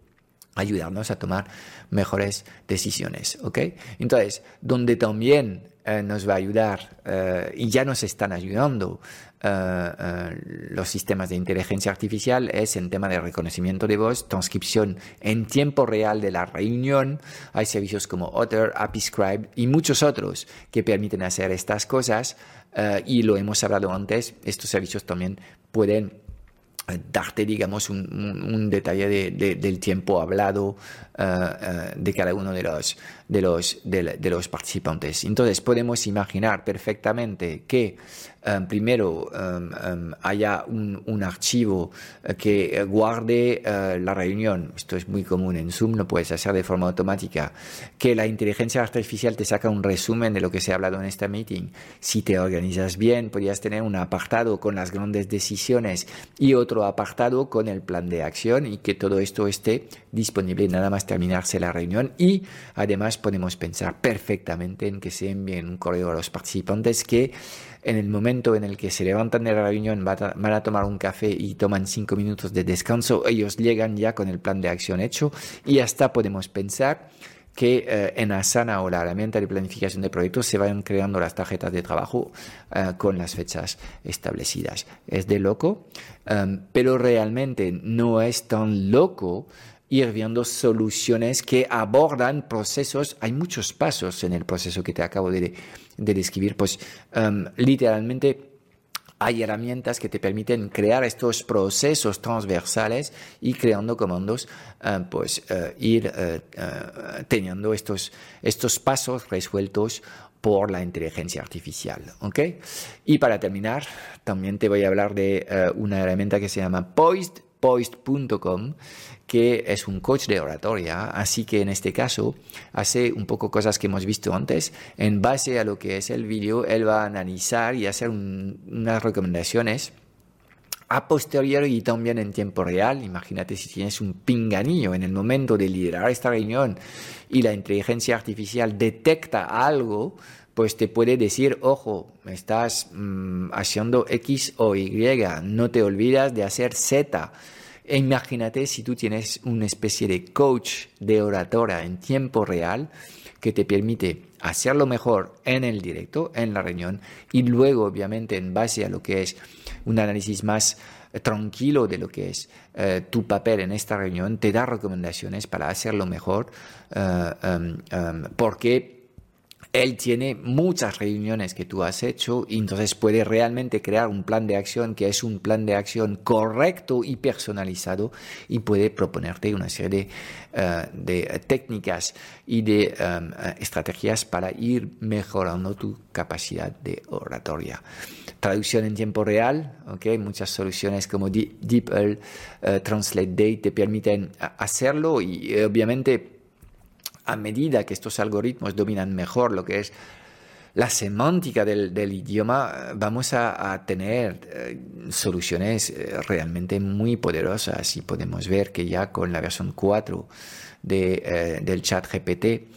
ayudarnos 0.55 1.11
a 1.11 1.19
tomar 1.19 1.47
mejores 1.91 2.45
decisiones, 2.67 3.39
¿ok? 3.43 3.59
Entonces, 3.99 4.43
donde 4.61 4.97
también 4.97 5.69
eh, 5.85 6.03
nos 6.03 6.29
va 6.29 6.35
a 6.35 6.37
ayudar 6.37 7.01
eh, 7.05 7.53
y 7.57 7.69
ya 7.69 7.85
nos 7.85 8.03
están 8.03 8.33
ayudando 8.33 9.01
eh, 9.49 10.37
los 10.71 10.89
sistemas 10.89 11.29
de 11.29 11.37
inteligencia 11.37 11.93
artificial 11.93 12.51
es 12.53 12.77
en 12.77 12.91
tema 12.91 13.09
de 13.09 13.21
reconocimiento 13.21 13.87
de 13.87 13.97
voz, 13.97 14.29
transcripción 14.29 14.99
en 15.21 15.47
tiempo 15.47 15.87
real 15.87 16.21
de 16.21 16.31
la 16.31 16.47
reunión. 16.47 17.21
Hay 17.53 17.67
servicios 17.67 18.07
como 18.07 18.27
Otter, 18.27 18.73
Apiscribe 18.75 19.49
y 19.55 19.67
muchos 19.67 20.03
otros 20.03 20.49
que 20.71 20.83
permiten 20.83 21.23
hacer 21.23 21.53
estas 21.53 21.87
cosas 21.87 22.37
y 23.07 23.23
lo 23.23 23.39
hemos 23.39 23.65
hablado 23.65 23.91
antes, 23.91 24.35
estos 24.45 24.69
servicios 24.69 25.05
también 25.05 25.41
pueden 25.73 26.13
darte, 27.13 27.45
digamos, 27.45 27.91
un, 27.91 28.71
detalle 28.71 29.31
del 29.31 29.81
tiempo 29.81 30.21
hablado 30.21 30.77
de 31.17 32.15
cada 32.15 32.35
uno 32.35 32.53
de 32.53 32.63
los, 32.63 32.97
de 33.29 33.43
los, 33.43 33.81
de, 33.85 34.31
los 34.31 34.49
participantes. 34.49 35.25
Entonces 35.25 35.61
podemos 35.61 36.07
imaginar 36.07 36.65
perfectamente 36.65 37.65
que 37.67 37.97
eh, 38.47 38.61
primero 38.69 39.29
eh, 39.35 39.71
eh, 39.85 40.11
haya 40.23 40.65
un, 40.69 41.23
archivo 41.25 41.91
que 42.39 42.85
guarde 42.85 43.63
la 43.65 44.15
reunión. 44.15 44.73
Esto 44.77 44.97
es 44.97 45.09
muy 45.09 45.25
común 45.25 45.57
en 45.57 45.73
Zoom, 45.73 45.95
lo 45.95 46.07
puedes 46.07 46.31
hacer 46.31 46.53
de 46.53 46.63
forma 46.63 46.87
automática. 46.87 47.53
Que 47.99 48.15
la 48.15 48.27
inteligencia 48.27 48.83
artificial 48.83 49.35
te 49.35 49.45
saca 49.45 49.71
un 49.71 49.83
resumen 49.83 50.35
de 50.35 50.41
lo 50.41 50.51
que 50.51 50.61
se 50.61 50.73
ha 50.73 50.75
hablado 50.77 51.01
en 51.01 51.07
esta 51.07 51.27
meeting. 51.27 51.71
Si 52.01 52.23
te 52.23 52.39
organizas 52.39 52.99
bien, 52.99 53.31
podrías 53.31 53.61
tener 53.61 53.83
un 53.83 53.97
apartado 53.97 54.61
con 54.61 54.75
las 54.75 54.93
grandes 54.93 55.29
decisiones 55.29 56.07
y 56.39 56.55
otro 56.55 56.85
apartado 56.85 57.49
con 57.49 57.67
el 57.67 57.81
plan 57.81 58.09
de 58.09 58.23
acción 58.23 58.67
y 58.67 58.79
que 58.79 58.95
todo 58.95 59.19
esto 59.19 59.49
esté 59.49 59.89
disponible 60.13 60.69
nada 60.69 60.91
más 60.91 61.07
terminarse 61.07 61.59
la 61.59 61.73
reunión 61.73 62.13
y 62.19 62.43
además 62.75 63.19
podemos 63.19 63.57
pensar 63.57 64.01
perfectamente 64.01 64.87
en 64.87 65.01
que 65.01 65.11
se 65.11 65.31
envíen 65.31 65.69
un 65.69 65.79
correo 65.79 66.11
a 66.11 66.15
los 66.15 66.31
participantes 66.31 67.05
que 67.05 67.33
en 67.87 67.97
el 67.97 68.09
momento 68.09 68.57
en 68.57 68.65
el 68.65 68.77
que 68.77 68.91
se 68.91 69.05
levantan 69.05 69.45
de 69.45 69.53
la 69.53 69.69
reunión 69.69 70.05
van 70.05 70.53
a 70.53 70.63
tomar 70.63 70.85
un 70.85 70.99
café 70.99 71.31
y 71.31 71.55
toman 71.55 71.87
cinco 71.87 72.17
minutos 72.17 72.53
de 72.53 72.65
descanso, 72.65 73.25
ellos 73.29 73.57
llegan 73.57 73.97
ya 73.97 74.15
con 74.15 74.29
el 74.29 74.41
plan 74.41 74.61
de 74.61 74.69
acción 74.69 75.01
hecho 75.01 75.31
y 75.65 75.79
hasta 75.79 76.13
podemos 76.13 76.49
pensar 76.49 77.09
que 77.55 77.87
eh, 77.89 78.13
en 78.17 78.33
Asana 78.33 78.83
o 78.83 78.91
la 78.91 79.03
herramienta 79.03 79.41
de 79.41 79.47
planificación 79.47 80.03
de 80.03 80.11
proyectos 80.11 80.47
se 80.47 80.59
vayan 80.59 80.83
creando 80.83 81.21
las 81.21 81.35
tarjetas 81.35 81.73
de 81.73 81.83
trabajo 81.83 82.33
eh, 82.75 82.93
con 82.99 83.17
las 83.17 83.35
fechas 83.35 83.79
establecidas. 84.05 84.87
Es 85.07 85.27
de 85.27 85.39
loco, 85.39 85.87
eh, 86.27 86.59
pero 86.73 86.99
realmente 86.99 87.73
no 87.73 88.21
es 88.21 88.49
tan 88.49 88.91
loco 88.91 89.47
ir 89.89 90.13
viendo 90.13 90.45
soluciones 90.45 91.43
que 91.43 91.67
abordan 91.71 92.49
procesos. 92.49 93.17
Hay 93.21 93.33
muchos 93.33 93.73
pasos 93.73 94.25
en 94.25 94.33
el 94.33 94.45
proceso 94.45 94.83
que 94.83 94.93
te 94.93 95.03
acabo 95.03 95.31
de, 95.31 95.55
describir. 95.97 96.57
Pues 96.57 96.79
um, 97.15 97.45
literalmente 97.57 98.51
hay 99.19 99.43
herramientas 99.43 99.99
que 99.99 100.09
te 100.09 100.19
permiten 100.19 100.69
crear 100.69 101.05
estos 101.05 101.43
procesos 101.43 102.21
transversales 102.21 103.13
y 103.41 103.55
creando 103.55 103.97
comandos, 103.97 104.49
um, 104.85 105.05
pues 105.09 105.43
uh, 105.51 105.73
ir 105.79 106.13
uh, 106.13 106.61
uh, 106.61 107.25
teniendo 107.29 107.73
estos, 107.73 108.13
estos 108.43 108.79
pasos 108.79 109.31
resueltos 109.31 110.03
por 110.41 110.71
la 110.71 110.83
inteligencia 110.83 111.41
artificial. 111.41 112.03
¿ok? 112.21 112.41
Y 113.05 113.19
para 113.19 113.41
terminar, 113.41 113.85
también 114.23 114.59
te 114.59 114.69
voy 114.69 114.85
a 114.85 114.89
hablar 114.89 115.15
de 115.15 115.73
una 115.75 116.01
herramienta 116.01 116.39
que 116.39 116.49
se 116.49 116.61
llama 116.61 116.95
Poised, 116.95 117.46
poised.com 117.61 118.75
que 119.27 119.65
es 119.67 119.89
un 119.89 120.01
coach 120.01 120.27
de 120.27 120.41
oratoria, 120.41 121.07
así 121.07 121.45
que 121.45 121.61
en 121.61 121.69
este 121.69 121.93
caso 121.93 122.37
hace 122.73 123.13
un 123.13 123.27
poco 123.27 123.51
cosas 123.51 123.79
que 123.79 123.89
hemos 123.89 124.07
visto 124.07 124.33
antes. 124.33 124.73
En 124.97 125.21
base 125.21 125.59
a 125.59 125.65
lo 125.65 125.79
que 125.79 125.97
es 125.97 126.11
el 126.11 126.25
vídeo, 126.25 126.65
él 126.65 126.87
va 126.87 127.03
a 127.03 127.07
analizar 127.07 127.75
y 127.75 127.87
hacer 127.87 128.11
unas 128.11 129.03
recomendaciones 129.03 129.93
a 130.89 131.09
posteriori 131.09 131.75
y 131.75 131.83
también 131.83 132.19
en 132.19 132.33
tiempo 132.33 132.63
real. 132.63 133.03
Imagínate 133.03 133.57
si 133.57 133.69
tienes 133.69 134.01
un 134.01 134.15
pinganillo 134.15 134.95
en 134.95 135.03
el 135.03 135.13
momento 135.13 135.57
de 135.57 135.69
liderar 135.69 136.11
esta 136.11 136.31
reunión 136.31 136.79
y 137.29 137.43
la 137.43 137.53
inteligencia 137.53 138.15
artificial 138.15 138.79
detecta 138.79 139.45
algo, 139.45 140.17
pues 140.57 140.79
te 140.79 140.89
puede 140.89 141.19
decir, 141.19 141.59
ojo, 141.61 142.11
estás 142.25 142.89
mm, 142.91 143.51
haciendo 143.53 144.07
X 144.09 144.55
o 144.57 144.75
Y, 144.75 144.89
no 145.43 145.71
te 145.71 145.83
olvidas 145.83 146.33
de 146.33 146.45
hacer 146.45 146.73
Z. 146.73 147.31
E 147.85 147.99
imagínate 147.99 148.67
si 148.67 148.83
tú 148.83 148.97
tienes 148.97 149.39
una 149.45 149.67
especie 149.67 150.09
de 150.09 150.25
coach 150.25 150.87
de 150.99 151.21
oratora 151.21 151.85
en 151.85 151.99
tiempo 151.99 152.47
real 152.47 152.89
que 153.39 153.53
te 153.53 153.67
permite 153.67 154.23
hacerlo 154.41 154.87
mejor 154.87 155.35
en 155.45 155.63
el 155.63 155.83
directo, 155.83 156.33
en 156.35 156.55
la 156.55 156.63
reunión, 156.63 157.03
y 157.33 157.43
luego, 157.43 157.85
obviamente, 157.85 158.39
en 158.39 158.55
base 158.55 158.87
a 158.87 158.89
lo 158.89 159.03
que 159.03 159.21
es 159.21 159.37
un 159.85 159.99
análisis 159.99 160.43
más 160.43 160.79
tranquilo 161.23 161.87
de 161.87 161.99
lo 161.99 162.09
que 162.09 162.31
es 162.31 162.49
eh, 162.73 163.03
tu 163.11 163.27
papel 163.27 163.61
en 163.61 163.73
esta 163.73 163.99
reunión, 163.99 164.39
te 164.39 164.53
da 164.53 164.65
recomendaciones 164.65 165.47
para 165.47 165.69
hacerlo 165.69 166.07
mejor, 166.07 166.47
eh, 166.95 167.31
em, 167.43 167.77
em, 167.91 168.23
porque 168.37 168.96
él 169.73 169.97
tiene 169.97 170.35
muchas 170.35 170.99
reuniones 170.99 171.55
que 171.55 171.65
tú 171.65 171.83
has 171.83 172.03
hecho 172.03 172.47
y 172.49 172.59
entonces 172.59 172.95
puede 172.95 173.25
realmente 173.25 173.83
crear 173.83 174.09
un 174.09 174.23
plan 174.25 174.47
de 174.47 174.57
acción 174.57 174.95
que 174.95 175.09
es 175.09 175.23
un 175.23 175.39
plan 175.39 175.67
de 175.67 175.75
acción 175.75 176.17
correcto 176.23 177.03
y 177.05 177.17
personalizado 177.17 178.13
y 178.49 178.61
puede 178.61 178.91
proponerte 178.91 179.55
una 179.55 179.69
serie 179.69 179.89
de, 179.89 180.09
eh, 181.21 181.41
técnicas 181.47 182.15
y 182.47 182.63
de 182.63 182.95
em, 182.99 183.31
estrategias 183.59 184.25
para 184.25 184.51
ir 184.51 184.89
mejorando 185.01 185.75
tu 185.75 185.99
capacidad 186.13 186.71
de 186.71 187.03
oratoria. 187.09 187.83
Traducción 188.41 188.85
en 188.85 188.95
tiempo 188.95 189.25
real, 189.25 189.79
muchas 190.19 190.51
soluciones 190.51 191.09
como 191.09 191.29
DeepL, 191.29 192.19
uh, 192.63 192.81
Translate 192.81 193.33
Day 193.35 193.57
te 193.59 193.73
permiten 193.73 194.31
hacerlo 194.39 195.21
y 195.21 195.55
obviamente 195.63 196.36
a 197.27 197.37
medida 197.37 197.85
que 197.85 197.95
estos 197.95 198.21
algoritmos 198.21 198.77
dominan 198.77 199.15
mejor 199.15 199.53
lo 199.53 199.65
que 199.65 199.81
es 199.81 199.93
la 200.77 200.91
semántica 200.91 201.65
del, 201.65 202.13
idioma, 202.13 202.93
vamos 202.95 203.33
a, 203.33 203.83
tener 203.87 204.41
eh, 204.53 204.79
soluciones 205.09 205.89
eh, 205.89 206.21
realmente 206.29 206.79
muy 206.81 207.17
poderosas. 207.17 207.97
Y 207.97 208.03
podemos 208.03 208.47
ver 208.47 208.73
que 208.73 208.85
ya 208.85 209.11
con 209.11 209.33
la 209.33 209.41
versión 209.41 209.73
4 209.73 210.29
de, 210.83 211.23
eh, 211.25 211.61
del 211.63 211.81
chat 211.81 212.07
GPT, 212.07 212.69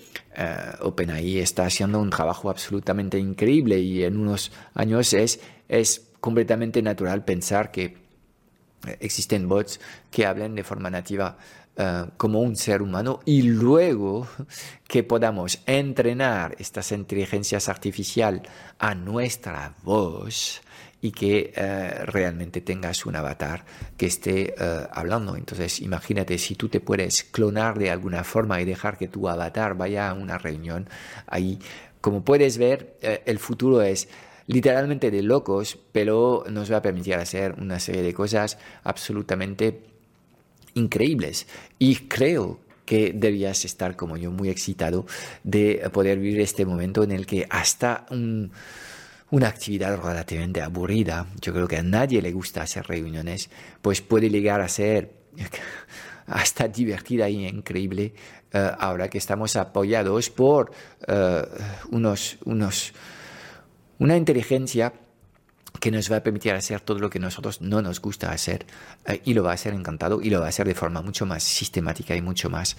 OpenAI 0.80 1.40
está 1.40 1.66
haciendo 1.66 2.00
un 2.00 2.10
trabajo 2.10 2.50
absolutamente 2.50 3.20
increíble. 3.20 3.80
Y 3.80 4.06
en 4.06 4.18
unos 4.18 4.54
años 4.76 5.12
es, 5.12 5.42
es 5.68 6.08
completamente 6.22 6.82
natural 6.82 7.26
pensar 7.26 7.70
que 7.70 7.98
existen 9.02 9.50
bots 9.50 9.82
que 10.10 10.26
hablen 10.26 10.56
de 10.56 10.64
forma 10.64 10.90
nativa 10.90 11.38
eh, 11.82 12.08
como 12.18 12.42
un 12.42 12.58
ser 12.58 12.82
humano 12.82 13.22
y 13.24 13.42
luego 13.44 14.28
que 14.86 15.02
podamos 15.02 15.62
entrenar 15.66 16.58
estas 16.60 16.92
inteligencias 16.92 17.70
artificiales 17.70 18.42
a 18.80 18.94
nuestra 18.96 19.76
voz 19.84 20.62
y 21.00 21.12
que 21.12 21.54
eh, 21.56 22.04
realmente 22.04 22.60
tengas 22.60 23.06
un 23.06 23.16
avatar 23.16 23.64
que 23.96 24.08
esté 24.08 24.56
eh, 24.60 24.88
hablando. 24.92 25.38
Entonces, 25.38 25.80
imagínate 25.80 26.38
si 26.38 26.56
tú 26.56 26.68
te 26.68 26.82
puedes 26.82 27.24
clonar 27.24 27.80
de 27.80 27.92
alguna 27.92 28.26
forma 28.26 28.60
y 28.60 28.66
dejar 28.66 28.98
que 28.98 29.08
tu 29.08 29.30
avatar 29.30 29.78
vaya 29.78 30.10
a 30.10 30.14
una 30.16 30.38
reunión 30.38 30.90
ahí. 31.28 31.60
Como 32.02 32.26
puedes 32.26 32.58
ver, 32.58 32.98
el 33.02 33.40
futuro 33.40 33.82
es 33.82 34.10
literalmente 34.48 35.12
de 35.12 35.22
locos, 35.22 35.78
pero 35.94 36.44
nos 36.50 36.70
va 36.70 36.78
a 36.78 36.82
permitir 36.82 37.14
hacer 37.14 37.56
una 37.58 37.80
serie 37.80 38.02
de 38.02 38.14
cosas 38.14 38.58
absolutamente 38.84 39.89
increíbles. 40.74 41.48
Y 41.78 41.96
creo 42.08 42.60
que 42.86 43.14
debías 43.14 43.66
estar 43.66 43.96
como 43.96 44.18
yo 44.18 44.32
muy 44.32 44.50
excitado 44.50 45.06
de 45.44 45.88
poder 45.94 46.18
vivir 46.18 46.42
este 46.42 46.66
momento 46.66 47.04
en 47.04 47.12
el 47.12 47.26
que 47.28 47.46
hasta 47.50 48.06
una 48.10 49.48
actividad 49.48 50.02
relativamente 50.02 50.62
aburrida, 50.62 51.28
yo 51.40 51.54
creo 51.54 51.68
que 51.68 51.78
a 51.78 51.84
nadie 51.84 52.22
le 52.22 52.32
gusta 52.32 52.64
hacer 52.64 52.88
reuniones, 52.88 53.50
pues 53.82 54.02
puede 54.02 54.30
llegar 54.30 54.62
a 54.62 54.68
ser 54.68 55.14
hasta 56.26 56.68
divertida 56.68 57.30
y 57.30 57.48
increíble 57.48 58.14
eh, 58.52 58.72
ahora 58.80 59.08
que 59.08 59.20
estamos 59.20 59.56
apoyados 59.56 60.32
por 60.32 60.72
eh, 61.08 61.42
unos, 61.92 62.38
unos, 62.46 62.94
una 64.00 64.18
inteligencia 64.18 64.92
que 65.80 65.92
nos 65.92 66.12
va 66.12 66.18
a 66.18 66.24
permitir 66.24 66.54
hacer 66.54 66.82
todo 66.82 67.00
lo 67.00 67.10
que 67.10 67.20
nosotros 67.20 67.62
no 67.62 67.82
nos 67.82 68.02
gusta 68.02 68.32
hacer 68.32 68.66
eh, 69.06 69.22
y 69.26 69.34
lo 69.34 69.44
va 69.44 69.52
a 69.52 69.54
hacer 69.54 69.74
encantado 69.74 70.22
y 70.22 70.30
lo 70.30 70.40
va 70.40 70.48
a 70.48 70.50
hacer 70.50 70.68
de 70.68 70.76
forma 70.76 71.02
mucho 71.02 71.26
más 71.26 71.44
sistemática 71.44 72.16
y 72.16 72.22
mucho 72.22 72.50
más 72.50 72.76